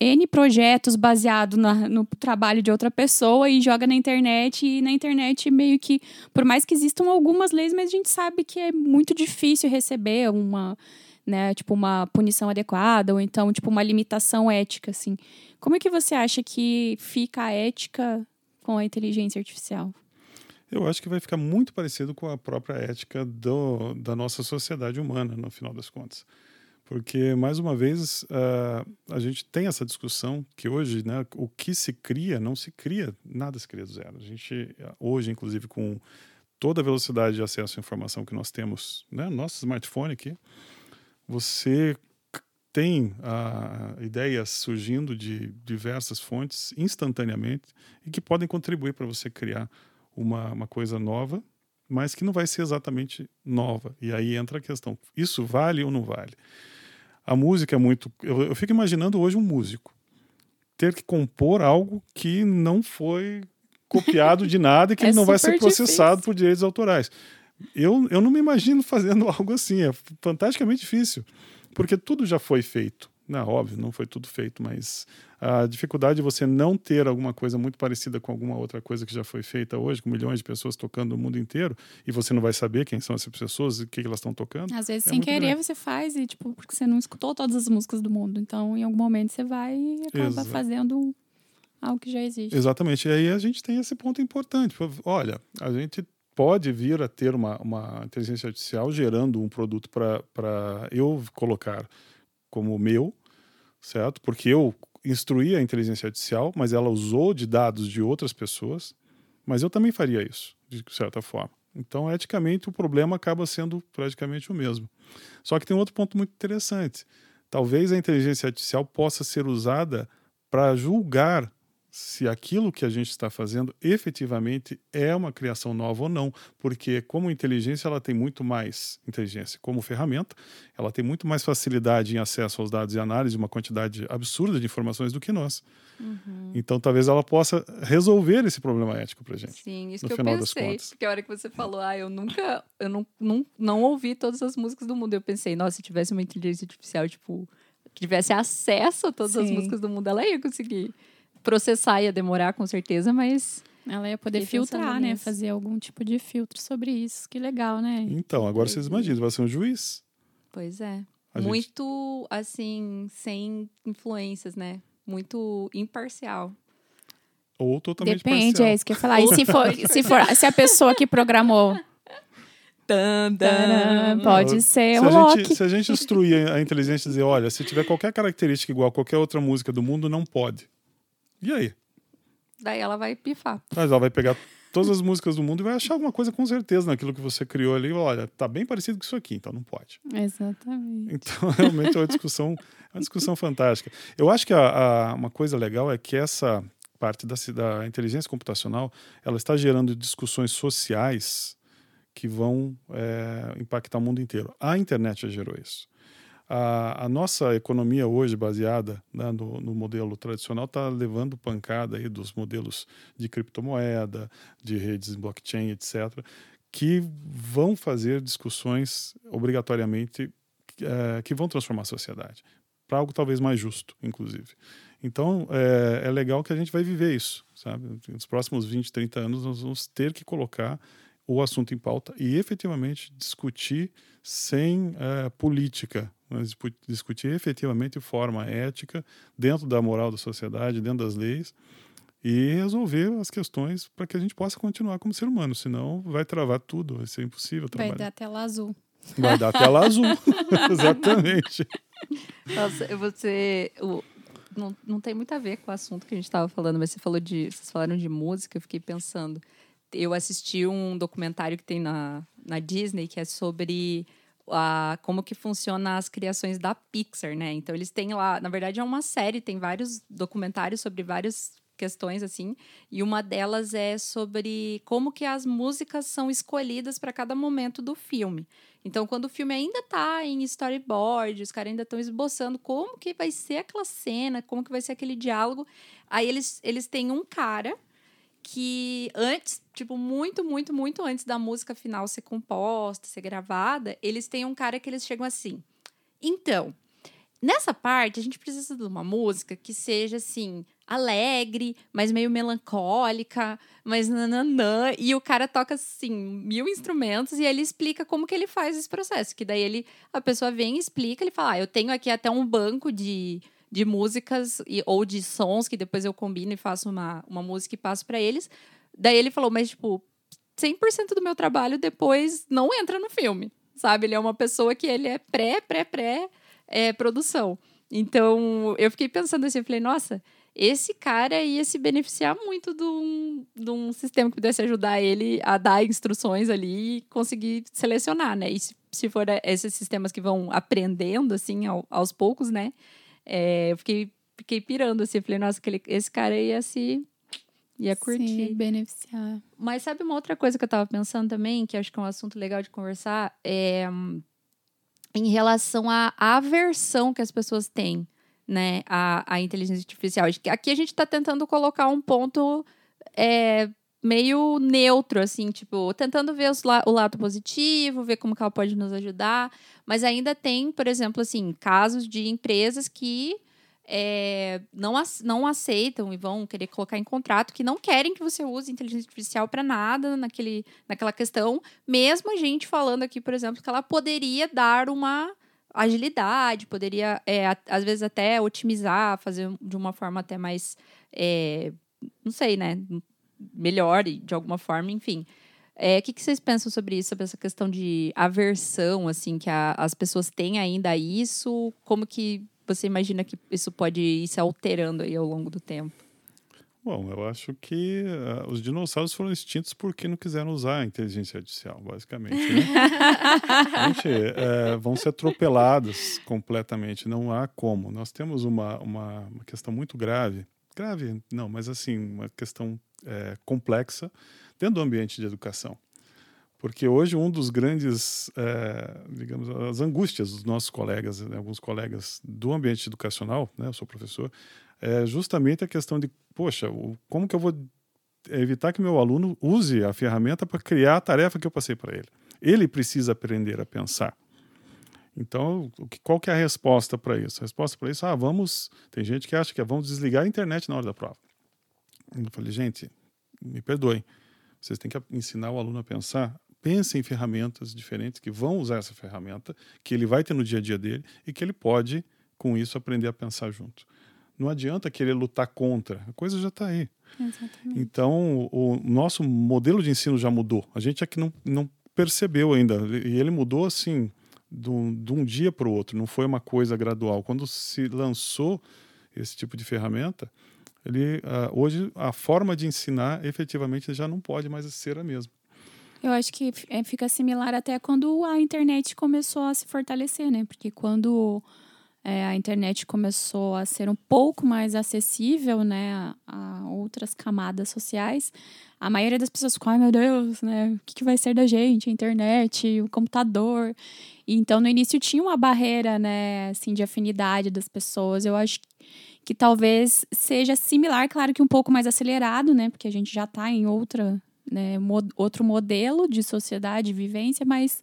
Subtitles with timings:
[0.00, 4.64] N projetos baseado no trabalho de outra pessoa e joga na internet.
[4.64, 6.00] E na internet, meio que,
[6.32, 10.30] por mais que existam algumas leis, mas a gente sabe que é muito difícil receber
[10.30, 10.78] uma,
[11.26, 15.16] né, tipo, uma punição adequada, ou então, tipo, uma limitação ética, assim.
[15.58, 18.24] Como é que você acha que fica a ética
[18.62, 19.92] com a inteligência artificial?
[20.70, 25.00] Eu acho que vai ficar muito parecido com a própria ética do, da nossa sociedade
[25.00, 26.24] humana, no final das contas.
[26.88, 31.74] Porque, mais uma vez, uh, a gente tem essa discussão que hoje, né, o que
[31.74, 34.16] se cria, não se cria, nada se cria do zero.
[34.16, 36.00] A gente, hoje, inclusive, com
[36.58, 40.34] toda a velocidade de acesso à informação que nós temos, né, nosso smartphone aqui,
[41.28, 41.94] você
[42.72, 47.66] tem uh, ideias surgindo de diversas fontes instantaneamente
[48.06, 49.68] e que podem contribuir para você criar
[50.16, 51.44] uma, uma coisa nova,
[51.86, 53.94] mas que não vai ser exatamente nova.
[54.00, 56.32] E aí entra a questão: isso vale ou não vale?
[57.28, 58.10] A música é muito.
[58.22, 59.94] Eu, eu fico imaginando hoje um músico
[60.76, 63.42] ter que compor algo que não foi
[63.88, 66.24] copiado de nada e que é não vai ser processado difícil.
[66.24, 67.10] por direitos autorais.
[67.74, 71.24] Eu, eu não me imagino fazendo algo assim, é fantasticamente difícil
[71.78, 73.08] porque tudo já foi feito.
[73.28, 75.06] Não, óbvio, não foi tudo feito, mas
[75.38, 79.12] a dificuldade de você não ter alguma coisa muito parecida com alguma outra coisa que
[79.12, 82.40] já foi feita hoje, com milhões de pessoas tocando no mundo inteiro, e você não
[82.40, 84.72] vai saber quem são essas pessoas e o que, elas estão tocando.
[84.72, 85.64] Às vezes, é sem querer, grande.
[85.64, 88.40] você faz, e tipo, porque você não escutou todas as músicas do mundo.
[88.40, 90.48] Então, em algum momento, você vai e acaba Exato.
[90.48, 91.14] fazendo
[91.82, 92.56] algo que já existe.
[92.56, 93.06] Exatamente.
[93.06, 94.74] E aí a gente tem esse ponto importante.
[95.04, 96.02] Olha, a gente
[96.34, 101.88] pode vir a ter uma, uma inteligência artificial gerando um produto para eu colocar
[102.50, 103.12] como meu,
[103.80, 104.20] certo?
[104.20, 108.94] Porque eu instruí a inteligência artificial, mas ela usou de dados de outras pessoas,
[109.46, 111.50] mas eu também faria isso, de certa forma.
[111.74, 114.88] Então, eticamente, o problema acaba sendo praticamente o mesmo.
[115.42, 117.06] Só que tem um outro ponto muito interessante.
[117.48, 120.08] Talvez a inteligência artificial possa ser usada
[120.50, 121.50] para julgar
[121.90, 127.00] se aquilo que a gente está fazendo efetivamente é uma criação nova ou não, porque
[127.02, 130.36] como inteligência ela tem muito mais inteligência como ferramenta,
[130.76, 134.60] ela tem muito mais facilidade em acesso aos dados e análise de uma quantidade absurda
[134.60, 135.62] de informações do que nós.
[135.98, 136.52] Uhum.
[136.54, 139.62] Então talvez ela possa resolver esse problema ético para gente.
[139.62, 142.88] Sim, isso que eu pensei, porque a hora que você falou, ah, eu nunca, eu
[142.88, 146.22] não, não, não ouvi todas as músicas do mundo, eu pensei, nossa, se tivesse uma
[146.22, 147.48] inteligência artificial tipo
[147.94, 149.44] que tivesse acesso a todas Sim.
[149.44, 150.94] as músicas do mundo, ela ia conseguir
[151.42, 155.16] processar ia demorar com certeza, mas ela ia poder filtrar, né?
[155.16, 157.28] Fazer algum tipo de filtro sobre isso.
[157.28, 158.06] Que legal, né?
[158.10, 160.02] Então, agora vocês imaginam, vai ser um juiz.
[160.52, 161.02] Pois é.
[161.34, 162.40] A Muito, gente...
[162.40, 164.80] assim, sem influências, né?
[165.06, 166.52] Muito imparcial.
[167.58, 168.68] Ou totalmente Depende, parcial.
[168.68, 169.20] é isso que eu ia falar.
[169.20, 171.76] E se for, se for, se a pessoa que programou
[174.22, 177.50] pode ser se um a gente, Se a gente instruir a inteligência e dizer, olha,
[177.50, 180.68] se tiver qualquer característica igual a qualquer outra música do mundo, não pode.
[181.42, 181.74] E aí?
[182.60, 183.62] Daí ela vai pifar.
[183.74, 184.36] Mas ela vai pegar
[184.72, 187.46] todas as músicas do mundo e vai achar alguma coisa com certeza naquilo que você
[187.46, 187.92] criou ali.
[187.92, 190.00] Olha, tá bem parecido com isso aqui, então não pode.
[190.12, 191.14] Exatamente.
[191.14, 192.56] Então, realmente é uma discussão,
[192.92, 193.90] uma discussão fantástica.
[194.16, 196.64] Eu acho que a, a, uma coisa legal é que essa
[196.98, 198.92] parte da, da inteligência computacional
[199.24, 201.56] ela está gerando discussões sociais
[202.14, 204.52] que vão é, impactar o mundo inteiro.
[204.58, 205.86] A internet já gerou isso.
[206.48, 212.08] A, a nossa economia hoje, baseada né, no, no, modelo tradicional, está levando pancada aí
[212.08, 214.30] dos modelos de criptomoeda,
[214.62, 216.24] de redes blockchain, etc.,
[216.72, 220.32] que vão fazer discussões obrigatoriamente
[220.80, 222.42] é, que vão transformar a sociedade
[222.88, 224.54] para algo talvez mais justo, inclusive.
[225.02, 228.00] Então, é, é, legal que a gente vai viver isso, sabe?
[228.08, 230.80] Nos próximos 20, 30 anos, nós vamos ter que colocar
[231.26, 236.54] o assunto em pauta e efetivamente discutir sem uh, política, mas
[236.86, 239.04] discutir efetivamente forma ética,
[239.36, 241.54] dentro da moral da sociedade, dentro das leis,
[242.22, 246.24] e resolver as questões para que a gente possa continuar como ser humano, senão vai
[246.24, 247.90] travar tudo, vai ser impossível trabalhar.
[247.90, 248.76] Vai dar tela azul.
[249.16, 250.04] Vai dar tela azul,
[250.70, 251.66] exatamente.
[252.46, 253.72] Nossa, ser...
[254.56, 256.90] Não, não tem muito a ver com o assunto que a gente estava falando, mas
[256.90, 259.40] você falou de, vocês falaram de música, eu fiquei pensando
[259.92, 264.06] eu assisti um documentário que tem na, na Disney que é sobre
[264.50, 267.52] a, como que funciona as criações da Pixar, né?
[267.52, 272.24] Então eles têm lá, na verdade é uma série, tem vários documentários sobre várias questões
[272.24, 272.56] assim,
[272.90, 277.94] e uma delas é sobre como que as músicas são escolhidas para cada momento do
[277.94, 278.46] filme.
[278.84, 283.14] Então, quando o filme ainda está em storyboard, os caras ainda estão esboçando como que
[283.14, 285.66] vai ser aquela cena, como que vai ser aquele diálogo,
[286.08, 287.78] aí eles, eles têm um cara
[288.42, 294.28] que antes, tipo, muito, muito, muito antes da música final ser composta, ser gravada, eles
[294.28, 295.62] têm um cara que eles chegam assim.
[296.20, 296.74] Então,
[297.40, 303.58] nessa parte, a gente precisa de uma música que seja assim, alegre, mas meio melancólica,
[303.84, 304.92] mas nananã.
[304.98, 308.88] E o cara toca, assim, mil instrumentos e ele explica como que ele faz esse
[308.88, 309.36] processo.
[309.36, 312.30] Que daí ele, a pessoa vem e explica, ele fala: ah, eu tenho aqui até
[312.30, 313.40] um banco de
[313.70, 317.74] de músicas e, ou de sons que depois eu combino e faço uma, uma música
[317.74, 318.48] e passo para eles.
[318.96, 320.02] Daí ele falou, mas tipo,
[320.58, 324.06] 100% do meu trabalho depois não entra no filme, sabe?
[324.06, 326.28] Ele é uma pessoa que ele é pré, pré, pré
[326.66, 327.58] é, produção.
[327.90, 330.22] Então, eu fiquei pensando assim, eu falei, nossa,
[330.54, 335.40] esse cara ia se beneficiar muito de um, de um sistema que pudesse ajudar ele
[335.42, 338.50] a dar instruções ali e conseguir selecionar, né?
[338.50, 342.72] E se, se for esses sistemas que vão aprendendo, assim, ao, aos poucos, né?
[343.28, 345.20] É, eu fiquei, fiquei pirando assim.
[345.20, 347.06] falei, nossa, aquele, esse cara ia se.
[347.78, 348.48] ia curtir.
[348.48, 349.40] Sim, beneficiar.
[349.56, 352.06] Mas sabe uma outra coisa que eu tava pensando também, que acho que é um
[352.06, 353.38] assunto legal de conversar?
[353.44, 353.86] É
[355.14, 358.06] em relação à aversão que as pessoas têm,
[358.46, 360.26] né, à, à inteligência artificial.
[360.50, 362.64] Aqui a gente está tentando colocar um ponto
[363.16, 363.68] é,
[364.02, 368.76] meio neutro, assim, tipo, tentando ver la o lado positivo, ver como que ela pode
[368.76, 369.50] nos ajudar,
[369.84, 373.36] mas ainda tem, por exemplo, assim, casos de empresas que
[373.90, 374.92] é, não,
[375.24, 379.08] não aceitam e vão querer colocar em contrato que não querem que você use inteligência
[379.08, 383.82] artificial para nada naquele, naquela questão, mesmo a gente falando aqui, por exemplo, que ela
[383.82, 385.34] poderia dar uma
[385.72, 390.76] agilidade, poderia, é, às vezes, até otimizar, fazer de uma forma até mais.
[391.12, 391.72] É,
[392.24, 392.78] não sei, né?
[393.54, 395.26] Melhore de alguma forma, enfim.
[395.74, 399.48] É, o que, que, vocês pensam sobre isso, sobre essa questão de aversão, assim, que
[399.48, 401.72] a, as pessoas têm ainda a isso?
[401.84, 405.94] Como que você imagina que isso pode ir se alterando aí ao longo do tempo?
[406.84, 411.38] Bom, eu acho que uh, os dinossauros foram extintos porque não quiseram usar a inteligência
[411.38, 412.52] artificial, basicamente.
[412.52, 412.62] Né?
[413.94, 417.92] Gente, é, vão ser atropeladas completamente, não há como.
[417.92, 420.46] Nós temos uma, uma, uma questão muito grave
[420.78, 424.10] grave, não, mas assim, uma questão é, complexa
[424.58, 425.76] dentro do ambiente de educação.
[426.56, 432.20] Porque hoje um dos grandes, é, digamos, as angústias dos nossos colegas, né, alguns colegas
[432.22, 434.30] do ambiente educacional, né, eu sou professor,
[434.80, 436.68] é justamente a questão de, poxa,
[437.08, 437.52] como que eu vou
[438.30, 441.96] evitar que meu aluno use a ferramenta para criar a tarefa que eu passei para
[441.96, 442.08] ele?
[442.40, 444.16] Ele precisa aprender a pensar.
[445.20, 445.70] Então,
[446.04, 447.40] qual que é a resposta para isso?
[447.40, 448.70] A resposta para isso, ah, vamos.
[448.88, 451.16] Tem gente que acha que é vamos desligar a internet na hora da prova.
[452.16, 452.88] Eu falei, gente,
[453.42, 454.04] me perdoem.
[454.60, 456.40] Vocês têm que ensinar o aluno a pensar.
[456.62, 460.58] Pense em ferramentas diferentes que vão usar essa ferramenta, que ele vai ter no dia
[460.58, 462.04] a dia dele e que ele pode,
[462.36, 463.84] com isso, aprender a pensar junto.
[464.38, 466.88] Não adianta querer lutar contra, a coisa já está aí.
[467.18, 467.80] Exatamente.
[467.80, 470.64] Então, o nosso modelo de ensino já mudou.
[470.72, 472.76] A gente aqui não, não percebeu ainda.
[473.04, 474.12] E ele mudou assim
[474.50, 477.22] de um, de um dia para o outro, não foi uma coisa gradual.
[477.22, 478.60] Quando se lançou
[479.14, 480.30] esse tipo de ferramenta,
[480.84, 485.32] ele, uh, hoje a forma de ensinar efetivamente já não pode mais ser a mesma.
[486.02, 490.44] Eu acho que é, fica similar até quando a internet começou a se fortalecer, né?
[490.44, 491.42] Porque quando
[492.08, 497.68] é, a internet começou a ser um pouco mais acessível, né, a, a, outras camadas
[497.68, 498.32] sociais,
[498.80, 501.46] a maioria das pessoas ficou, ai meu Deus, né, o que, que vai ser da
[501.46, 503.76] gente, a internet, o computador.
[504.26, 508.24] Então, no início tinha uma barreira, né, assim, de afinidade das pessoas.
[508.24, 508.60] Eu acho
[509.22, 513.24] que talvez seja similar, claro que um pouco mais acelerado, né, porque a gente já
[513.24, 514.18] está em outra,
[514.50, 517.82] né, mo outro modelo de sociedade, de vivência, mas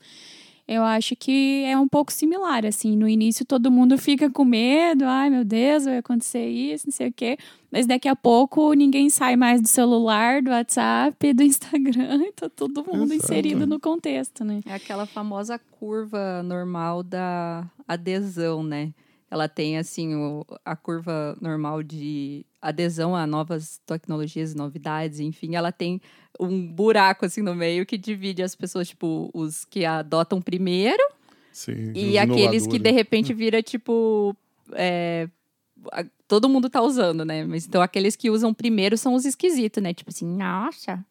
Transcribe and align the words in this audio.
eu 0.68 0.84
acho 0.84 1.16
que 1.16 1.63
é 1.66 1.78
um 1.78 1.88
pouco 1.88 2.11
similar, 2.11 2.66
assim. 2.66 2.95
No 2.95 3.07
início 3.07 3.45
todo 3.45 3.72
mundo 3.72 3.97
fica 3.97 4.30
com 4.30 4.43
medo, 4.43 5.05
ai 5.05 5.30
meu 5.30 5.45
Deus, 5.45 5.86
vai 5.86 5.97
acontecer 5.97 6.47
isso, 6.47 6.88
não 6.88 6.91
sei 6.91 7.09
o 7.09 7.13
quê. 7.13 7.38
Mas 7.72 7.86
daqui 7.86 8.07
a 8.07 8.16
pouco 8.16 8.74
ninguém 8.74 9.09
sai 9.09 9.36
mais 9.36 9.61
do 9.61 9.68
celular, 9.68 10.41
do 10.41 10.49
WhatsApp, 10.49 11.34
do 11.34 11.43
Instagram, 11.43 12.24
e 12.24 12.32
tá 12.32 12.49
todo 12.49 12.84
mundo 12.84 13.13
Exato. 13.13 13.32
inserido 13.32 13.68
no 13.68 13.80
contexto, 13.80 14.43
né? 14.43 14.61
É 14.66 14.74
aquela 14.74 15.05
famosa 15.05 15.59
curva 15.59 16.41
normal 16.41 17.03
da 17.03 17.70
adesão, 17.88 18.63
né? 18.63 18.91
Ela 19.30 19.47
tem, 19.47 19.78
assim, 19.78 20.16
o, 20.16 20.45
a 20.63 20.76
curva 20.76 21.38
normal 21.41 21.84
de 21.84 22.45
adesão 22.68 23.16
a 23.16 23.28
novas 23.28 23.80
tecnologias 23.86 24.53
e 24.53 24.57
novidades, 24.57 25.20
enfim, 25.20 25.55
ela 25.55 25.72
tem 25.72 26.01
um 26.39 26.68
buraco 26.68 27.26
assim 27.26 27.41
no 27.41 27.55
meio 27.55 27.86
que 27.86 27.97
divide 27.97 28.43
as 28.43 28.55
pessoas, 28.55 28.89
tipo, 28.89 29.30
os 29.34 29.66
que 29.66 29.86
adotam 29.86 30.41
primeiro 30.41 31.03
Sim, 31.55 31.93
e 31.95 32.18
aqueles 32.18 32.68
que 32.68 32.78
de 32.78 32.91
repente 32.91 33.34
vira 33.34 33.63
tipo. 33.63 34.36
É, 34.74 35.30
todo 36.28 36.49
mundo 36.49 36.70
tá 36.70 36.82
usando, 36.82 37.24
né? 37.24 37.45
Mas 37.45 37.66
então 37.66 37.82
aqueles 37.82 38.16
que 38.16 38.30
usam 38.30 38.53
primeiro 38.53 38.97
são 38.97 39.13
os 39.13 39.24
esquisitos, 39.24 39.82
né? 39.82 39.93
Tipo 39.93 40.09
assim, 40.09 40.26
nossa, 40.26 41.03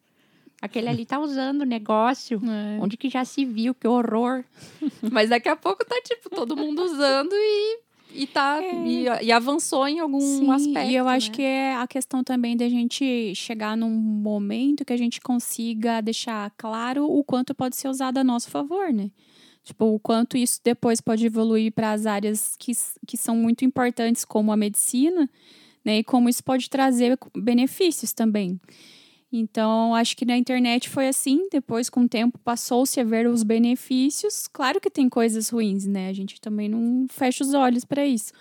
aquele 0.61 0.87
ali 0.87 1.03
tá 1.03 1.19
usando 1.19 1.61
o 1.61 1.65
negócio. 1.65 2.39
É. 2.45 2.77
Onde 2.79 2.95
que 2.95 3.09
já 3.09 3.25
se 3.25 3.43
viu? 3.43 3.73
Que 3.73 3.87
horror. 3.87 4.43
Mas 5.11 5.29
daqui 5.29 5.49
a 5.49 5.55
pouco 5.55 5.83
tá, 5.83 5.95
tipo, 6.03 6.29
todo 6.29 6.55
mundo 6.55 6.83
usando 6.83 7.33
e, 7.33 7.79
e 8.15 8.27
tá. 8.27 8.61
E, 8.61 9.05
e 9.21 9.31
avançou 9.31 9.87
em 9.87 9.99
algum 9.99 10.19
Sim, 10.19 10.51
aspecto. 10.51 10.91
e 10.91 10.95
eu 10.95 11.07
acho 11.07 11.29
né? 11.29 11.35
que 11.35 11.41
é 11.41 11.75
a 11.75 11.85
questão 11.87 12.23
também 12.23 12.55
da 12.55 12.67
gente 12.69 13.33
chegar 13.35 13.75
num 13.75 13.89
momento 13.89 14.85
que 14.85 14.93
a 14.93 14.97
gente 14.97 15.19
consiga 15.21 16.01
deixar 16.01 16.51
claro 16.57 17.05
o 17.05 17.23
quanto 17.23 17.53
pode 17.53 17.75
ser 17.75 17.87
usado 17.87 18.17
a 18.17 18.23
nosso 18.23 18.49
favor, 18.49 18.91
né? 18.93 19.11
Tipo, 19.63 19.85
o 19.85 19.99
quanto 19.99 20.37
isso 20.37 20.61
depois 20.63 21.01
pode 21.01 21.25
evoluir 21.25 21.71
para 21.71 21.91
as 21.91 22.05
áreas 22.05 22.55
que, 22.57 22.71
que 23.05 23.17
são 23.17 23.35
muito 23.35 23.65
importantes, 23.65 24.23
como 24.23 24.51
a 24.51 24.57
medicina, 24.57 25.27
né? 25.83 25.99
E 25.99 26.03
como 26.03 26.29
isso 26.29 26.43
pode 26.43 26.69
trazer 26.69 27.17
benefícios 27.35 28.13
também. 28.13 28.59
Então, 29.31 29.93
acho 29.95 30.15
que 30.15 30.25
na 30.25 30.37
internet 30.37 30.89
foi 30.89 31.07
assim. 31.07 31.47
Depois, 31.51 31.89
com 31.89 32.01
o 32.01 32.09
tempo, 32.09 32.39
passou-se 32.39 32.99
a 32.99 33.03
ver 33.03 33.27
os 33.27 33.43
benefícios. 33.43 34.47
Claro 34.47 34.79
que 34.79 34.89
tem 34.89 35.09
coisas 35.09 35.49
ruins, 35.49 35.85
né? 35.85 36.09
A 36.09 36.13
gente 36.13 36.39
também 36.39 36.69
não 36.69 37.05
fecha 37.09 37.43
os 37.43 37.53
olhos 37.53 37.83
para 37.83 38.05
isso. 38.05 38.31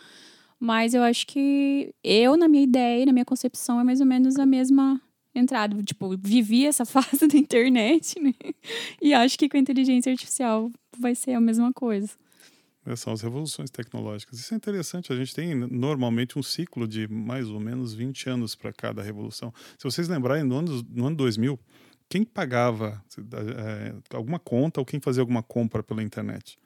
Mas 0.58 0.94
eu 0.94 1.02
acho 1.02 1.26
que 1.26 1.94
eu, 2.02 2.36
na 2.36 2.48
minha 2.48 2.62
ideia, 2.62 3.04
na 3.06 3.12
minha 3.12 3.24
concepção, 3.24 3.80
é 3.80 3.84
mais 3.84 4.00
ou 4.00 4.06
menos 4.06 4.38
a 4.38 4.46
mesma 4.46 5.00
entrada. 5.34 5.82
Tipo, 5.82 6.16
vivi 6.16 6.66
essa 6.66 6.84
fase 6.86 7.26
da 7.26 7.36
internet, 7.36 8.20
né? 8.20 8.32
E 9.02 9.12
acho 9.12 9.38
que 9.38 9.48
com 9.48 9.56
a 9.56 9.60
inteligência 9.60 10.12
artificial 10.12 10.70
vai 10.96 11.14
ser 11.14 11.32
a 11.32 11.40
mesma 11.40 11.72
coisa. 11.72 12.10
É, 12.86 12.94
São 12.96 13.12
as 13.12 13.22
revoluções 13.22 13.70
tecnológicas. 13.70 14.38
Isso 14.38 14.52
é 14.52 14.56
interessante. 14.56 15.12
A 15.12 15.16
gente 15.16 15.34
tem 15.34 15.54
normalmente 15.54 16.38
um 16.38 16.42
ciclo 16.42 16.86
de 16.86 17.08
mais 17.08 17.48
ou 17.48 17.58
menos 17.58 17.94
20 17.94 18.28
anos 18.28 18.54
para 18.54 18.72
cada 18.72 19.02
revolução. 19.02 19.52
Se 19.78 19.84
vocês 19.84 20.08
lembrarem, 20.08 20.44
no 20.44 20.56
ano, 20.56 20.86
no 20.90 21.06
ano 21.06 21.16
2000, 21.16 21.58
quem 22.08 22.24
pagava 22.24 23.02
eh, 23.18 23.94
alguma 24.10 24.38
conta 24.38 24.80
ou 24.80 24.86
quem 24.86 25.00
fazia 25.00 25.22
alguma 25.22 25.42
compra 25.42 25.82
pela 25.82 26.02
internet? 26.02 26.58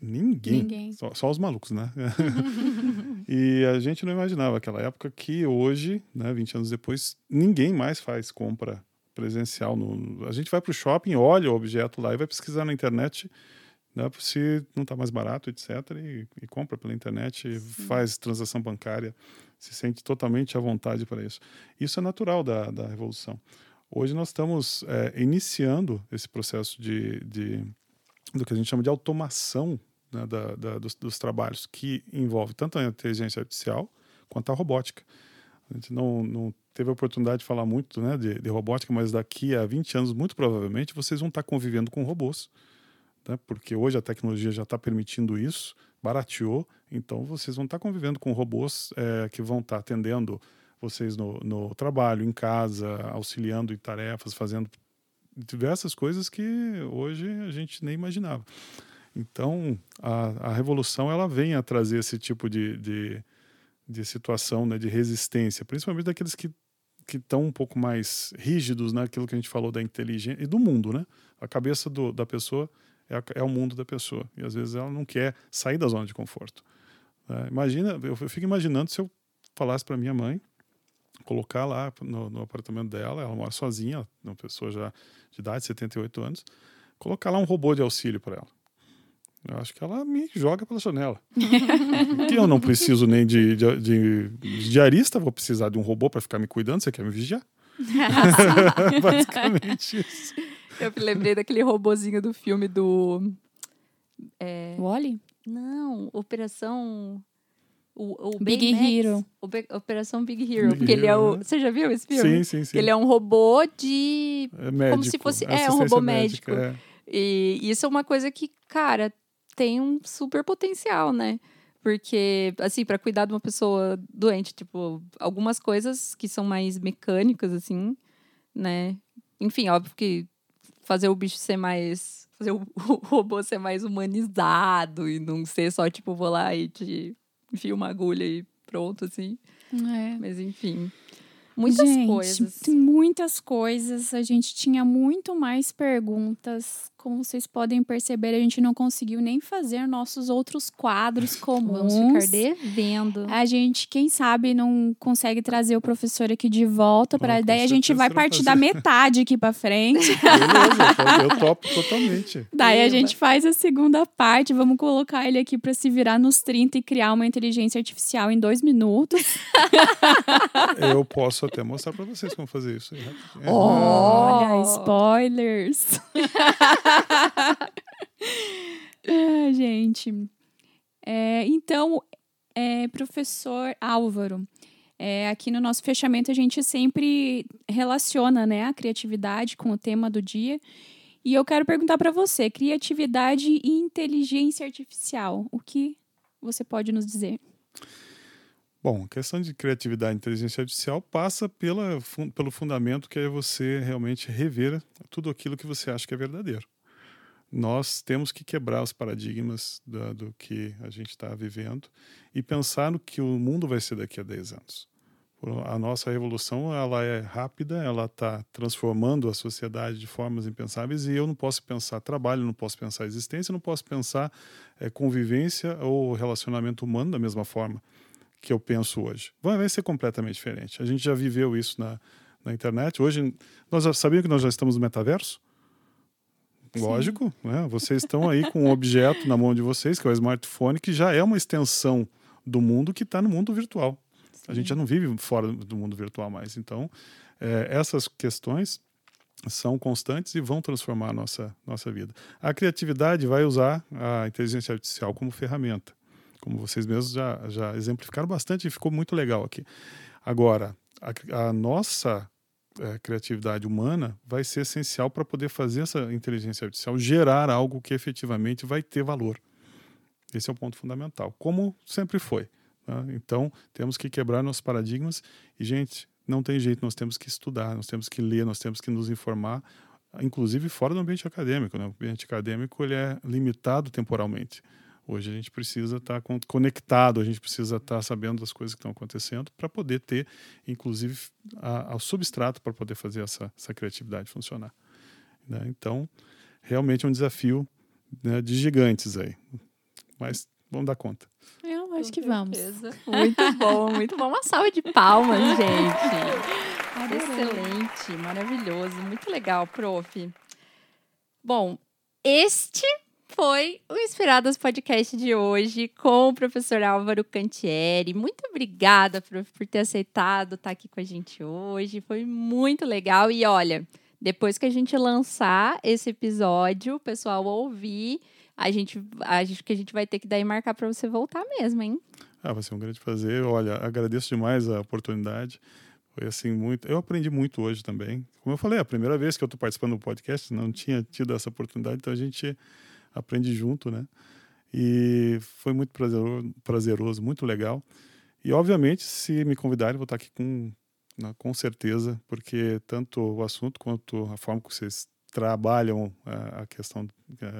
Ninguém. 0.00 0.62
Ninguém. 0.62 0.92
Só, 0.92 1.12
só 1.14 1.30
os 1.30 1.38
malucos, 1.38 1.70
né? 1.70 1.90
e 3.26 3.64
a 3.64 3.80
gente 3.80 4.04
não 4.04 4.12
imaginava 4.12 4.58
aquela 4.58 4.80
época 4.80 5.10
que 5.10 5.46
hoje, 5.46 6.02
né, 6.14 6.32
20 6.32 6.56
anos 6.56 6.70
depois, 6.70 7.16
ninguém 7.28 7.72
mais 7.72 8.00
faz 8.00 8.30
compra 8.30 8.84
presencial. 9.14 9.76
No, 9.76 10.26
a 10.26 10.32
gente 10.32 10.50
vai 10.50 10.60
para 10.60 10.70
o 10.70 10.74
shopping, 10.74 11.14
olha 11.14 11.50
o 11.50 11.54
objeto 11.54 12.00
lá 12.00 12.12
e 12.12 12.16
vai 12.16 12.26
pesquisar 12.26 12.64
na 12.64 12.72
internet 12.72 13.30
né, 13.94 14.10
se 14.18 14.64
não 14.74 14.82
está 14.82 14.96
mais 14.96 15.10
barato, 15.10 15.48
etc. 15.48 15.70
E, 15.96 16.26
e 16.42 16.46
compra 16.46 16.76
pela 16.76 16.92
internet, 16.92 17.58
faz 17.60 18.18
transação 18.18 18.60
bancária, 18.60 19.14
se 19.58 19.74
sente 19.74 20.02
totalmente 20.02 20.56
à 20.56 20.60
vontade 20.60 21.06
para 21.06 21.22
isso. 21.22 21.40
Isso 21.80 22.00
é 22.00 22.02
natural 22.02 22.42
da, 22.42 22.70
da 22.70 22.86
revolução. 22.86 23.40
Hoje 23.90 24.12
nós 24.12 24.28
estamos 24.28 24.84
é, 24.88 25.22
iniciando 25.22 26.04
esse 26.10 26.28
processo 26.28 26.80
de, 26.82 27.20
de, 27.20 27.64
do 28.34 28.44
que 28.44 28.52
a 28.52 28.56
gente 28.56 28.68
chama 28.68 28.82
de 28.82 28.88
automação 28.88 29.78
né, 30.12 30.26
da, 30.26 30.56
da, 30.56 30.78
dos, 30.78 30.94
dos 30.96 31.18
trabalhos, 31.18 31.66
que 31.66 32.02
envolve 32.12 32.54
tanto 32.54 32.78
a 32.78 32.84
inteligência 32.84 33.40
artificial 33.40 33.88
quanto 34.28 34.50
a 34.50 34.54
robótica. 34.54 35.04
A 35.70 35.74
gente 35.74 35.92
não, 35.92 36.24
não 36.24 36.54
teve 36.74 36.90
a 36.90 36.92
oportunidade 36.92 37.38
de 37.38 37.44
falar 37.44 37.64
muito 37.64 38.00
né, 38.00 38.16
de, 38.16 38.40
de 38.40 38.50
robótica, 38.50 38.92
mas 38.92 39.12
daqui 39.12 39.54
a 39.54 39.64
20 39.64 39.98
anos, 39.98 40.12
muito 40.12 40.34
provavelmente, 40.34 40.92
vocês 40.92 41.20
vão 41.20 41.28
estar 41.28 41.44
convivendo 41.44 41.90
com 41.90 42.02
robôs 42.02 42.50
né? 43.28 43.38
porque 43.46 43.74
hoje 43.74 43.98
a 43.98 44.02
tecnologia 44.02 44.50
já 44.50 44.62
está 44.62 44.78
permitindo 44.78 45.38
isso, 45.38 45.74
barateou, 46.02 46.68
então 46.90 47.24
vocês 47.24 47.56
vão 47.56 47.64
estar 47.64 47.78
convivendo 47.78 48.18
com 48.18 48.32
robôs 48.32 48.92
é, 48.96 49.28
que 49.28 49.42
vão 49.42 49.60
estar 49.60 49.78
atendendo 49.78 50.40
vocês 50.80 51.16
no, 51.16 51.40
no, 51.40 51.74
trabalho, 51.74 52.24
em 52.24 52.32
casa, 52.32 52.96
auxiliando 53.10 53.72
em 53.72 53.78
tarefas, 53.78 54.34
fazendo 54.34 54.70
diversas 55.36 55.94
coisas 55.94 56.28
que 56.28 56.42
hoje 56.92 57.28
a 57.40 57.50
gente 57.50 57.84
nem 57.84 57.94
imaginava. 57.94 58.44
Então, 59.16 59.78
a, 60.02 60.50
a 60.50 60.52
revolução 60.52 61.10
ela 61.10 61.26
vem 61.26 61.54
a 61.54 61.62
trazer 61.62 62.00
esse 62.00 62.18
tipo 62.18 62.50
de, 62.50 62.76
de, 62.76 63.24
de 63.88 64.04
situação, 64.04 64.66
né, 64.66 64.76
de 64.76 64.88
resistência, 64.88 65.64
principalmente 65.64 66.04
daqueles 66.04 66.34
que 66.34 66.50
que 67.06 67.18
estão 67.18 67.44
um 67.44 67.52
pouco 67.52 67.78
mais 67.78 68.32
rígidos 68.38 68.92
naquilo 68.92 69.26
que 69.26 69.34
a 69.34 69.38
gente 69.38 69.48
falou 69.48 69.70
da 69.70 69.82
inteligência 69.82 70.42
e 70.42 70.46
do 70.46 70.58
mundo, 70.58 70.92
né? 70.92 71.06
A 71.40 71.46
cabeça 71.46 71.90
do, 71.90 72.12
da 72.12 72.24
pessoa 72.24 72.68
é, 73.08 73.22
é, 73.34 73.42
o 73.42 73.48
mundo 73.48 73.74
da 73.74 73.84
pessoa. 73.84 74.28
E 74.36 74.44
às 74.44 74.54
vezes 74.54 74.74
ela 74.74 74.90
não 74.90 75.04
quer 75.04 75.34
sair 75.50 75.78
da 75.78 75.88
zona 75.88 76.06
de 76.06 76.14
conforto. 76.14 76.62
É, 77.28 77.48
imagina, 77.48 77.98
eu, 78.02 78.16
eu, 78.20 78.28
fico 78.28 78.44
imaginando 78.44 78.90
se 78.90 79.00
eu 79.00 79.10
falasse 79.54 79.84
para 79.84 79.96
minha 79.96 80.14
mãe, 80.14 80.40
colocar 81.24 81.64
lá 81.64 81.92
no, 82.00 82.28
no, 82.28 82.42
apartamento 82.42 82.90
dela, 82.90 83.22
ela 83.22 83.34
mora 83.34 83.50
sozinha, 83.50 84.06
uma 84.22 84.34
pessoa 84.34 84.70
já 84.70 84.92
de 85.30 85.40
idade, 85.40 85.64
78 85.64 86.22
anos, 86.22 86.44
colocar 86.98 87.30
lá 87.30 87.38
um 87.38 87.44
robô 87.44 87.74
de 87.74 87.82
auxílio 87.82 88.20
para 88.20 88.36
ela. 88.36 88.48
Eu 89.46 89.58
acho 89.58 89.74
que 89.74 89.84
ela 89.84 90.04
me 90.04 90.28
joga 90.34 90.64
pela 90.64 90.80
janela. 90.80 91.20
que 92.28 92.34
eu 92.34 92.46
não 92.46 92.58
preciso 92.58 93.06
nem 93.06 93.26
de, 93.26 93.54
de, 93.54 93.76
de, 93.76 94.28
de 94.28 94.70
diarista, 94.70 95.18
vou 95.18 95.30
precisar 95.30 95.68
de 95.68 95.78
um 95.78 95.82
robô 95.82 96.08
para 96.08 96.20
ficar 96.20 96.38
me 96.38 96.46
cuidando, 96.46 96.82
você 96.82 96.90
quer 96.90 97.04
me 97.04 97.10
vigiar? 97.10 97.42
Basicamente 99.02 99.98
isso. 100.00 100.34
Eu 100.80 100.92
me 100.96 101.02
lembrei 101.02 101.34
daquele 101.34 101.62
robozinho 101.62 102.20
do 102.20 102.32
filme 102.32 102.68
do. 102.68 103.32
É... 104.38 104.76
Wally? 104.78 105.20
Não, 105.46 106.08
Operação. 106.12 107.22
O, 107.96 108.34
o 108.34 108.38
Big 108.40 108.72
Baymax, 108.72 108.92
Hero. 108.92 109.26
Operação 109.72 110.24
Big 110.24 110.42
Hero. 110.42 110.70
Big 110.70 110.78
porque 110.78 110.92
ele 110.92 111.06
é 111.06 111.16
o. 111.16 111.34
Hero, 111.34 111.44
Você 111.44 111.60
já 111.60 111.70
viu 111.70 111.90
esse 111.92 112.06
filme? 112.06 112.22
Sim, 112.22 112.42
sim, 112.42 112.64
sim. 112.64 112.78
Ele 112.78 112.90
é 112.90 112.96
um 112.96 113.04
robô 113.04 113.64
de. 113.76 114.50
É 114.58 114.70
médico, 114.70 114.90
como 114.90 115.04
se 115.04 115.18
fosse. 115.18 115.44
É, 115.44 115.70
um 115.70 115.78
robô 115.78 116.00
médico. 116.00 116.50
É. 116.50 116.74
E 117.06 117.60
isso 117.62 117.86
é 117.86 117.88
uma 117.88 118.02
coisa 118.02 118.30
que, 118.30 118.50
cara, 118.66 119.12
tem 119.54 119.80
um 119.80 120.00
super 120.02 120.42
potencial, 120.42 121.12
né? 121.12 121.38
Porque, 121.82 122.54
assim, 122.58 122.84
para 122.84 122.98
cuidar 122.98 123.26
de 123.26 123.32
uma 123.32 123.40
pessoa 123.40 124.02
doente, 124.12 124.54
tipo, 124.54 125.02
algumas 125.20 125.60
coisas 125.60 126.14
que 126.14 126.26
são 126.26 126.42
mais 126.42 126.78
mecânicas, 126.78 127.52
assim, 127.52 127.94
né? 128.54 128.96
Enfim, 129.38 129.68
óbvio 129.68 129.94
que 129.94 130.26
fazer 130.84 131.08
o 131.08 131.14
bicho 131.14 131.36
ser 131.36 131.56
mais. 131.56 132.28
Fazer 132.38 132.52
o, 132.52 132.62
o 132.88 132.94
robô 133.06 133.42
ser 133.42 133.58
mais 133.58 133.84
humanizado 133.84 135.08
e 135.08 135.18
não 135.18 135.44
ser 135.44 135.72
só, 135.72 135.88
tipo, 135.88 136.14
vou 136.14 136.28
lá 136.30 136.54
e 136.54 136.68
te 136.68 137.16
enfio 137.52 137.74
uma 137.74 137.88
agulha 137.88 138.24
e 138.24 138.44
pronto, 138.66 139.04
assim. 139.04 139.38
É. 139.72 140.18
Mas, 140.18 140.38
enfim. 140.38 140.90
Muitas 141.56 141.88
gente, 141.88 142.06
coisas. 142.06 142.60
Muitas 142.68 143.40
coisas. 143.40 144.12
A 144.12 144.22
gente 144.22 144.54
tinha 144.54 144.84
muito 144.84 145.38
mais 145.38 145.70
perguntas. 145.70 146.90
Como 147.04 147.22
vocês 147.22 147.46
podem 147.46 147.82
perceber, 147.82 148.34
a 148.34 148.38
gente 148.38 148.62
não 148.62 148.72
conseguiu 148.72 149.20
nem 149.20 149.38
fazer 149.38 149.86
nossos 149.86 150.30
outros 150.30 150.70
quadros 150.70 151.36
comuns. 151.36 151.92
Vamos 151.92 152.24
ficar 152.24 152.30
devendo. 152.30 153.26
A 153.28 153.44
gente, 153.44 153.86
quem 153.88 154.08
sabe, 154.08 154.54
não 154.54 154.96
consegue 154.98 155.42
trazer 155.42 155.76
o 155.76 155.82
professor 155.82 156.32
aqui 156.32 156.48
de 156.48 156.64
volta 156.64 157.18
para 157.18 157.42
daí 157.42 157.60
a 157.60 157.66
gente 157.66 157.92
vai 157.92 158.08
partir 158.08 158.38
fazer. 158.38 158.44
da 158.44 158.56
metade 158.56 159.20
aqui 159.20 159.36
para 159.36 159.52
frente. 159.52 160.16
Beleza, 160.16 161.22
eu 161.24 161.38
topo 161.38 161.68
totalmente. 161.74 162.46
Daí 162.50 162.82
a 162.82 162.88
gente 162.88 163.16
faz 163.16 163.44
a 163.44 163.52
segunda 163.52 164.06
parte, 164.06 164.54
vamos 164.54 164.78
colocar 164.78 165.28
ele 165.28 165.38
aqui 165.38 165.58
para 165.58 165.74
se 165.74 165.90
virar 165.90 166.18
nos 166.18 166.40
30 166.40 166.78
e 166.78 166.82
criar 166.82 167.12
uma 167.12 167.26
inteligência 167.26 167.78
artificial 167.78 168.30
em 168.30 168.38
dois 168.40 168.62
minutos. 168.62 169.36
eu 170.80 171.04
posso 171.04 171.44
até 171.44 171.62
mostrar 171.62 171.92
para 171.92 172.06
vocês 172.06 172.32
como 172.32 172.46
fazer 172.46 172.78
isso. 172.78 172.94
É. 172.94 173.50
Olha, 173.50 174.62
spoilers. 174.62 176.00
Ah, 179.08 179.52
gente. 179.52 180.12
É, 181.04 181.46
então, 181.46 182.02
é, 182.54 182.88
professor 182.88 183.76
Álvaro, 183.80 184.46
é, 184.98 185.28
aqui 185.28 185.50
no 185.50 185.60
nosso 185.60 185.82
fechamento 185.82 186.30
a 186.30 186.34
gente 186.34 186.62
sempre 186.62 187.44
relaciona 187.68 188.46
né, 188.46 188.64
a 188.64 188.72
criatividade 188.72 189.56
com 189.56 189.70
o 189.70 189.78
tema 189.78 190.08
do 190.08 190.22
dia. 190.22 190.60
E 191.24 191.34
eu 191.34 191.44
quero 191.44 191.64
perguntar 191.64 191.98
para 191.98 192.10
você: 192.10 192.48
criatividade 192.50 193.60
e 193.62 193.70
inteligência 193.70 194.66
artificial. 194.66 195.46
O 195.50 195.58
que 195.58 195.96
você 196.40 196.62
pode 196.62 196.92
nos 196.92 197.06
dizer? 197.06 197.40
Bom, 198.82 199.04
a 199.04 199.08
questão 199.08 199.40
de 199.40 199.54
criatividade 199.54 200.14
e 200.14 200.16
inteligência 200.18 200.60
artificial 200.60 201.00
passa 201.00 201.48
pela, 201.48 201.98
pelo 202.34 202.50
fundamento 202.50 203.08
que 203.08 203.18
é 203.18 203.28
você 203.28 203.78
realmente 203.78 204.30
rever 204.30 204.82
tudo 205.08 205.30
aquilo 205.30 205.56
que 205.56 205.66
você 205.66 205.90
acha 205.90 206.06
que 206.06 206.12
é 206.12 206.16
verdadeiro. 206.18 206.68
Nós 207.56 208.02
temos 208.02 208.32
que 208.32 208.42
quebrar 208.42 208.82
os 208.82 208.92
paradigmas 208.92 209.80
da, 209.86 210.12
do 210.12 210.34
que 210.36 210.74
a 210.80 210.90
gente 210.90 211.10
está 211.10 211.32
vivendo 211.36 211.88
e 212.34 212.42
pensar 212.42 212.90
no 212.90 212.98
que 212.98 213.20
o 213.20 213.38
mundo 213.38 213.68
vai 213.68 213.80
ser 213.80 213.94
daqui 213.94 214.18
a 214.18 214.24
10 214.24 214.54
anos. 214.54 214.88
A 215.66 215.78
nossa 215.78 216.10
revolução 216.10 216.74
ela 216.74 217.04
é 217.04 217.20
rápida, 217.20 217.76
ela 217.84 218.06
está 218.06 218.42
transformando 218.52 219.28
a 219.28 219.34
sociedade 219.34 220.00
de 220.00 220.06
formas 220.06 220.48
impensáveis 220.48 221.06
e 221.06 221.12
eu 221.12 221.28
não 221.28 221.34
posso 221.34 221.62
pensar 221.62 222.00
trabalho, 222.00 222.42
não 222.42 222.54
posso 222.54 222.76
pensar 222.76 223.06
existência, 223.06 223.52
não 223.52 223.60
posso 223.60 223.84
pensar 223.84 224.32
é, 224.80 224.90
convivência 224.90 225.76
ou 225.80 226.12
relacionamento 226.14 226.84
humano 226.84 227.12
da 227.12 227.18
mesma 227.20 227.44
forma 227.44 227.80
que 228.40 228.52
eu 228.52 228.58
penso 228.58 229.00
hoje. 229.02 229.32
Vai 229.40 229.68
ser 229.68 229.82
completamente 229.82 230.34
diferente. 230.34 230.82
A 230.82 230.86
gente 230.86 231.04
já 231.04 231.14
viveu 231.14 231.56
isso 231.56 231.80
na, 231.80 232.00
na 232.44 232.52
internet. 232.52 233.00
Hoje, 233.00 233.32
nós 233.70 233.84
já 233.84 233.92
sabíamos 233.92 234.24
que 234.24 234.28
nós 234.28 234.42
já 234.42 234.48
estamos 234.48 234.74
no 234.74 234.80
metaverso? 234.80 235.40
Lógico, 236.80 237.32
né? 237.42 237.66
Vocês 237.68 238.02
estão 238.02 238.28
aí 238.28 238.50
com 238.50 238.64
um 238.64 238.70
objeto 238.70 239.26
na 239.28 239.36
mão 239.36 239.54
de 239.54 239.62
vocês, 239.62 239.98
que 239.98 240.06
é 240.06 240.10
o 240.10 240.12
smartphone, 240.12 240.80
que 240.80 240.92
já 240.92 241.12
é 241.12 241.22
uma 241.22 241.36
extensão 241.36 242.06
do 242.46 242.60
mundo 242.60 242.92
que 242.92 243.02
está 243.02 243.22
no 243.22 243.28
mundo 243.28 243.52
virtual. 243.52 243.98
Sim. 244.32 244.42
A 244.48 244.54
gente 244.54 244.68
já 244.68 244.74
não 244.74 244.84
vive 244.84 245.14
fora 245.18 245.50
do 245.52 245.76
mundo 245.76 245.96
virtual 245.96 246.30
mais. 246.30 246.56
Então, 246.56 246.90
é, 247.40 247.68
essas 247.70 248.08
questões 248.08 248.80
são 249.48 249.78
constantes 249.78 250.34
e 250.34 250.40
vão 250.40 250.62
transformar 250.62 251.10
a 251.10 251.12
nossa, 251.12 251.54
nossa 251.66 251.90
vida. 251.90 252.14
A 252.40 252.54
criatividade 252.54 253.26
vai 253.26 253.44
usar 253.44 253.84
a 253.92 254.26
inteligência 254.26 254.72
artificial 254.72 255.12
como 255.12 255.30
ferramenta, 255.30 255.92
como 256.40 256.58
vocês 256.58 256.86
mesmos 256.86 257.12
já, 257.12 257.40
já 257.48 257.76
exemplificaram 257.76 258.28
bastante 258.28 258.66
e 258.66 258.70
ficou 258.70 258.90
muito 258.90 259.14
legal 259.14 259.44
aqui. 259.44 259.64
Agora, 260.24 260.76
a, 261.00 261.48
a 261.48 261.52
nossa 261.52 262.28
é, 262.80 262.98
criatividade 262.98 263.66
humana 263.66 264.18
vai 264.26 264.42
ser 264.42 264.60
essencial 264.60 265.08
para 265.10 265.24
poder 265.24 265.48
fazer 265.48 265.82
essa 265.82 266.12
inteligência 266.12 266.64
artificial 266.64 266.98
gerar 266.98 267.50
algo 267.50 267.80
que 267.80 267.94
efetivamente 267.94 268.66
vai 268.66 268.82
ter 268.82 269.02
valor. 269.02 269.40
Esse 270.32 270.50
é 270.50 270.52
o 270.52 270.56
ponto 270.56 270.76
fundamental, 270.76 271.34
como 271.38 271.76
sempre 271.84 272.18
foi. 272.18 272.48
Né? 272.86 273.14
Então, 273.14 273.52
temos 273.72 273.96
que 273.96 274.10
quebrar 274.10 274.42
nossos 274.42 274.60
paradigmas 274.60 275.22
e, 275.58 275.64
gente, 275.64 276.08
não 276.26 276.42
tem 276.42 276.58
jeito, 276.58 276.82
nós 276.82 276.94
temos 276.94 277.16
que 277.16 277.28
estudar, 277.28 277.74
nós 277.76 277.86
temos 277.86 278.08
que 278.08 278.20
ler, 278.20 278.44
nós 278.44 278.58
temos 278.58 278.80
que 278.80 278.90
nos 278.90 279.08
informar, 279.08 279.62
inclusive 280.20 280.68
fora 280.68 280.94
do 280.94 281.00
ambiente 281.00 281.26
acadêmico. 281.26 281.78
Né? 281.78 281.84
O 281.84 281.88
ambiente 281.88 282.24
acadêmico 282.24 282.82
ele 282.82 282.94
é 282.94 283.18
limitado 283.24 283.90
temporalmente. 283.90 284.62
Hoje 285.06 285.30
a 285.30 285.34
gente 285.34 285.50
precisa 285.50 285.98
estar 285.98 286.20
tá 286.20 286.36
conectado, 286.46 287.20
a 287.20 287.24
gente 287.24 287.40
precisa 287.40 287.76
estar 287.76 287.96
tá 287.96 288.02
sabendo 288.02 288.40
das 288.40 288.52
coisas 288.52 288.74
que 288.74 288.78
estão 288.78 288.90
acontecendo 288.90 289.50
para 289.52 289.68
poder 289.68 290.00
ter, 290.00 290.26
inclusive, 290.66 291.18
o 291.94 291.98
substrato 291.98 292.60
para 292.60 292.72
poder 292.72 292.94
fazer 292.94 293.22
essa, 293.22 293.52
essa 293.56 293.74
criatividade 293.74 294.30
funcionar. 294.30 294.74
Né? 295.46 295.62
Então, 295.66 296.08
realmente 296.62 297.04
é 297.04 297.08
um 297.08 297.12
desafio 297.12 297.68
né, 298.22 298.40
de 298.40 298.56
gigantes 298.56 299.18
aí. 299.18 299.36
Mas 300.18 300.48
vamos 300.70 300.86
dar 300.86 300.96
conta. 300.96 301.26
Eu 301.62 301.92
acho 301.94 302.10
que 302.10 302.22
vamos. 302.22 302.58
Muito 303.06 303.52
bom, 303.58 303.92
muito 303.92 304.16
bom. 304.16 304.28
Uma 304.28 304.42
salva 304.42 304.70
de 304.70 304.80
palmas, 304.80 305.38
gente. 305.56 306.64
Excelente, 307.14 308.22
maravilhoso, 308.22 308.96
muito 309.02 309.30
legal, 309.30 309.66
prof. 309.66 310.30
Bom, 311.42 311.76
este 312.24 312.86
foi 313.34 313.80
o 313.88 313.96
Inspiradas 313.96 314.56
Podcast 314.56 315.16
de 315.16 315.34
hoje 315.34 315.88
com 315.88 316.28
o 316.28 316.34
professor 316.34 316.80
Álvaro 316.84 317.24
Cantieri. 317.24 318.14
Muito 318.14 318.44
obrigada 318.48 319.20
por, 319.20 319.44
por 319.44 319.66
ter 319.66 319.80
aceitado 319.80 320.54
estar 320.54 320.70
aqui 320.70 320.86
com 320.86 321.00
a 321.00 321.04
gente 321.04 321.42
hoje. 321.42 322.00
Foi 322.00 322.24
muito 322.24 322.84
legal. 322.84 323.32
E 323.32 323.44
olha, 323.44 323.84
depois 324.20 324.56
que 324.56 324.66
a 324.66 324.70
gente 324.70 324.96
lançar 324.96 325.80
esse 325.82 326.10
episódio, 326.10 326.94
o 326.94 327.00
pessoal 327.00 327.44
ouvir, 327.44 328.20
a 328.56 328.70
gente, 328.70 329.02
acho 329.22 329.64
que 329.64 329.72
a 329.72 329.76
gente 329.76 329.92
vai 329.92 330.06
ter 330.06 330.20
que 330.20 330.28
daí 330.28 330.44
marcar 330.44 330.72
para 330.72 330.86
você 330.86 331.08
voltar 331.08 331.44
mesmo, 331.58 331.82
hein? 331.82 332.00
Ah, 332.40 332.52
vai 332.52 332.62
ser 332.62 332.74
um 332.74 332.78
grande 332.78 333.00
prazer. 333.00 333.42
Olha, 333.42 333.74
agradeço 333.84 334.28
demais 334.28 334.68
a 334.68 334.80
oportunidade. 334.80 335.60
Foi 336.12 336.28
assim 336.28 336.52
muito. 336.52 336.86
Eu 336.86 336.98
aprendi 336.98 337.30
muito 337.30 337.62
hoje 337.62 337.82
também. 337.82 338.24
Como 338.42 338.54
eu 338.54 338.58
falei, 338.58 338.78
é 338.78 338.82
a 338.82 338.84
primeira 338.84 339.18
vez 339.18 339.36
que 339.36 339.42
eu 339.42 339.46
estou 339.46 339.58
participando 339.58 339.92
do 339.92 339.98
podcast, 339.98 340.54
não 340.54 340.70
tinha 340.70 341.02
tido 341.02 341.34
essa 341.34 341.48
oportunidade, 341.48 341.96
então 341.96 342.12
a 342.12 342.16
gente 342.16 342.56
aprende 343.14 343.54
junto, 343.54 343.90
né? 343.90 344.06
E 344.72 345.38
foi 345.40 345.72
muito 345.72 345.92
prazeroso, 346.64 347.22
muito 347.22 347.46
legal. 347.46 347.82
E, 348.44 348.52
obviamente, 348.52 349.04
se 349.04 349.44
me 349.44 349.56
convidarem, 349.56 349.96
vou 349.96 350.04
estar 350.04 350.16
aqui 350.16 350.30
com, 350.32 350.72
né, 351.16 351.34
com 351.38 351.54
certeza, 351.54 352.20
porque 352.26 352.80
tanto 352.86 353.20
o 353.20 353.42
assunto 353.42 353.78
quanto 353.78 354.24
a 354.32 354.36
forma 354.36 354.60
que 354.60 354.74
vocês 354.74 355.06
trabalham 355.32 356.14
a, 356.24 356.62
a 356.62 356.66
questão 356.66 357.08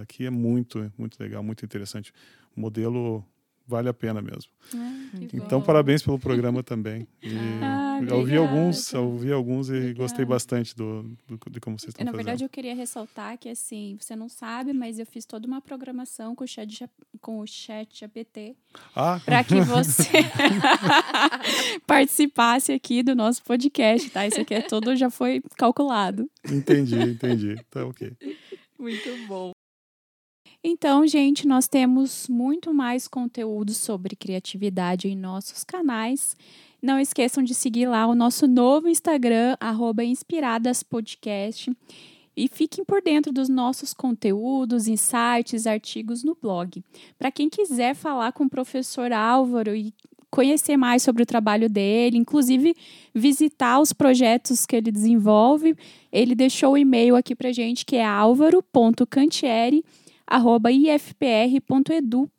aqui 0.02 0.26
é 0.26 0.30
muito, 0.30 0.92
muito 0.98 1.18
legal, 1.20 1.42
muito 1.42 1.64
interessante. 1.64 2.12
Modelo 2.54 3.24
vale 3.66 3.88
a 3.88 3.94
pena 3.94 4.20
mesmo. 4.20 4.50
Ah, 4.74 5.10
então, 5.32 5.60
bom. 5.60 5.66
parabéns 5.66 6.02
pelo 6.02 6.18
programa 6.18 6.62
também. 6.62 7.06
E 7.24 7.36
ah, 7.62 8.00
eu 8.06 8.18
ouvi 8.18 8.36
alguns, 8.36 8.92
eu 8.92 9.04
ouvi 9.04 9.32
alguns 9.32 9.68
e 9.68 9.72
obrigada. 9.72 9.98
gostei 9.98 10.24
bastante 10.24 10.76
do, 10.76 11.02
do, 11.26 11.38
de 11.50 11.60
como 11.60 11.78
vocês 11.78 11.90
estão 11.90 12.04
Na 12.04 12.10
fazendo. 12.10 12.24
verdade, 12.26 12.44
eu 12.44 12.48
queria 12.48 12.74
ressaltar 12.74 13.38
que, 13.38 13.48
assim, 13.48 13.96
você 13.98 14.14
não 14.14 14.28
sabe, 14.28 14.72
mas 14.72 14.98
eu 14.98 15.06
fiz 15.06 15.24
toda 15.24 15.46
uma 15.46 15.60
programação 15.60 16.34
com 16.34 16.44
o 16.44 16.46
chat, 16.46 16.88
com 17.20 17.40
o 17.40 17.46
chat 17.46 17.98
GPT 17.98 18.56
ah. 18.94 19.20
para 19.24 19.42
que 19.42 19.60
você 19.60 20.10
participasse 21.86 22.72
aqui 22.72 23.02
do 23.02 23.14
nosso 23.14 23.42
podcast, 23.42 24.10
tá? 24.10 24.26
Isso 24.26 24.40
aqui 24.40 24.54
é 24.54 24.62
todo 24.62 24.94
já 24.96 25.08
foi 25.08 25.42
calculado. 25.56 26.28
Entendi, 26.50 27.00
entendi. 27.00 27.56
Tá 27.70 27.86
ok. 27.86 28.12
Muito 28.78 29.26
bom. 29.26 29.52
Então, 30.66 31.06
gente, 31.06 31.46
nós 31.46 31.68
temos 31.68 32.26
muito 32.26 32.72
mais 32.72 33.06
conteúdo 33.06 33.74
sobre 33.74 34.16
criatividade 34.16 35.06
em 35.06 35.14
nossos 35.14 35.62
canais. 35.62 36.34
Não 36.80 36.98
esqueçam 36.98 37.44
de 37.44 37.54
seguir 37.54 37.86
lá 37.86 38.06
o 38.06 38.14
nosso 38.14 38.48
novo 38.48 38.88
Instagram, 38.88 39.58
inspiradaspodcast. 40.02 41.70
E 42.34 42.48
fiquem 42.48 42.82
por 42.82 43.02
dentro 43.02 43.30
dos 43.30 43.46
nossos 43.46 43.92
conteúdos, 43.92 44.88
insights, 44.88 45.66
artigos 45.66 46.24
no 46.24 46.34
blog. 46.34 46.82
Para 47.18 47.30
quem 47.30 47.50
quiser 47.50 47.94
falar 47.94 48.32
com 48.32 48.44
o 48.44 48.50
professor 48.50 49.12
Álvaro 49.12 49.76
e 49.76 49.92
conhecer 50.30 50.78
mais 50.78 51.02
sobre 51.02 51.22
o 51.22 51.26
trabalho 51.26 51.68
dele, 51.68 52.16
inclusive 52.16 52.74
visitar 53.14 53.80
os 53.80 53.92
projetos 53.92 54.64
que 54.64 54.76
ele 54.76 54.90
desenvolve, 54.90 55.76
ele 56.10 56.34
deixou 56.34 56.72
o 56.72 56.78
e-mail 56.78 57.16
aqui 57.16 57.36
para 57.36 57.52
gente 57.52 57.84
que 57.84 57.96
é 57.96 58.04
álvaro.cantieri.com 58.04 60.03
ifpr.edu.br. 60.30 62.30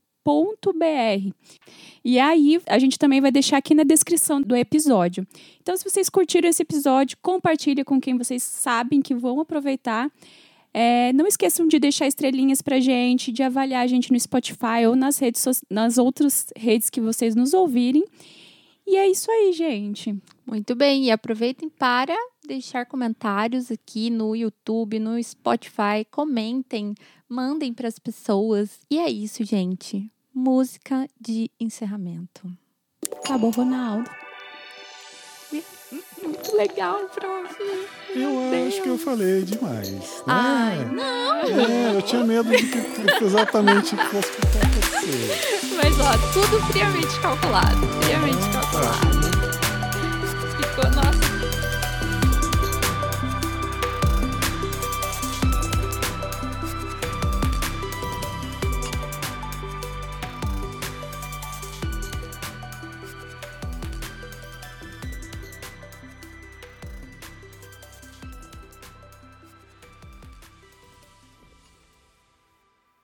E 2.04 2.20
aí, 2.20 2.62
a 2.68 2.80
gente 2.80 2.98
também 2.98 3.22
vai 3.22 3.32
deixar 3.32 3.58
aqui 3.58 3.76
na 3.76 3.84
descrição 3.84 4.42
do 4.42 4.56
episódio. 4.56 5.28
Então, 5.62 5.78
se 5.78 5.84
vocês 5.84 6.10
curtiram 6.10 6.50
esse 6.50 6.64
episódio, 6.64 7.18
compartilhe 7.22 7.84
com 7.84 8.00
quem 8.00 8.18
vocês 8.18 8.44
sabem 8.44 9.02
que 9.02 9.14
vão 9.14 9.40
aproveitar. 9.40 10.12
É, 10.78 11.14
não 11.14 11.26
esqueçam 11.26 11.66
de 11.68 11.80
deixar 11.80 12.06
estrelinhas 12.06 12.62
pra 12.62 12.82
gente, 12.82 13.32
de 13.32 13.42
avaliar 13.42 13.84
a 13.84 13.88
gente 13.88 14.12
no 14.12 14.20
Spotify 14.20 14.86
ou 14.86 14.94
nas, 14.94 15.18
redes 15.18 15.64
nas 15.70 15.98
outras 15.98 16.48
redes 16.54 16.90
que 16.90 17.00
vocês 17.00 17.34
nos 17.34 17.54
ouvirem. 17.54 18.04
E 18.86 18.98
é 18.98 19.10
isso 19.10 19.32
aí, 19.32 19.54
gente. 19.54 20.14
Muito 20.46 20.76
bem, 20.76 21.06
e 21.06 21.12
aproveitem 21.12 21.70
para 21.70 22.14
deixar 22.46 22.86
comentários 22.86 23.72
aqui 23.72 24.10
no 24.10 24.36
YouTube, 24.36 25.00
no 25.00 25.24
Spotify, 25.24 26.06
comentem, 26.12 26.94
mandem 27.30 27.74
para 27.74 27.88
as 27.88 28.00
pessoas. 28.00 28.80
E 28.90 29.00
é 29.00 29.10
isso, 29.10 29.44
gente. 29.44 30.12
Música 30.34 31.08
de 31.20 31.50
encerramento. 31.60 32.52
Acabou, 33.24 33.52
Ronaldo. 33.52 34.10
Muito 36.22 36.58
legal, 36.58 37.00
prof. 37.10 37.56
Eu 38.16 38.50
Deus. 38.50 38.68
acho 38.68 38.82
que 38.82 38.90
eu 38.90 38.98
falei 38.98 39.44
demais. 39.44 39.90
Né? 39.90 40.24
Ai, 40.28 40.86
não! 40.86 41.36
É, 41.36 41.96
eu 41.96 42.02
tinha 42.02 42.24
medo 42.24 42.50
de 42.50 42.64
que 42.64 43.24
exatamente 43.24 43.96
fosse 43.96 44.32
acontecer. 44.32 45.76
Mas, 45.76 46.00
ó, 46.00 46.12
tudo 46.34 46.60
friamente 46.72 47.20
calculado. 47.22 47.88
Friamente 48.02 48.44
ah, 48.48 48.62
calculado. 48.62 49.22
Tá. 49.22 49.25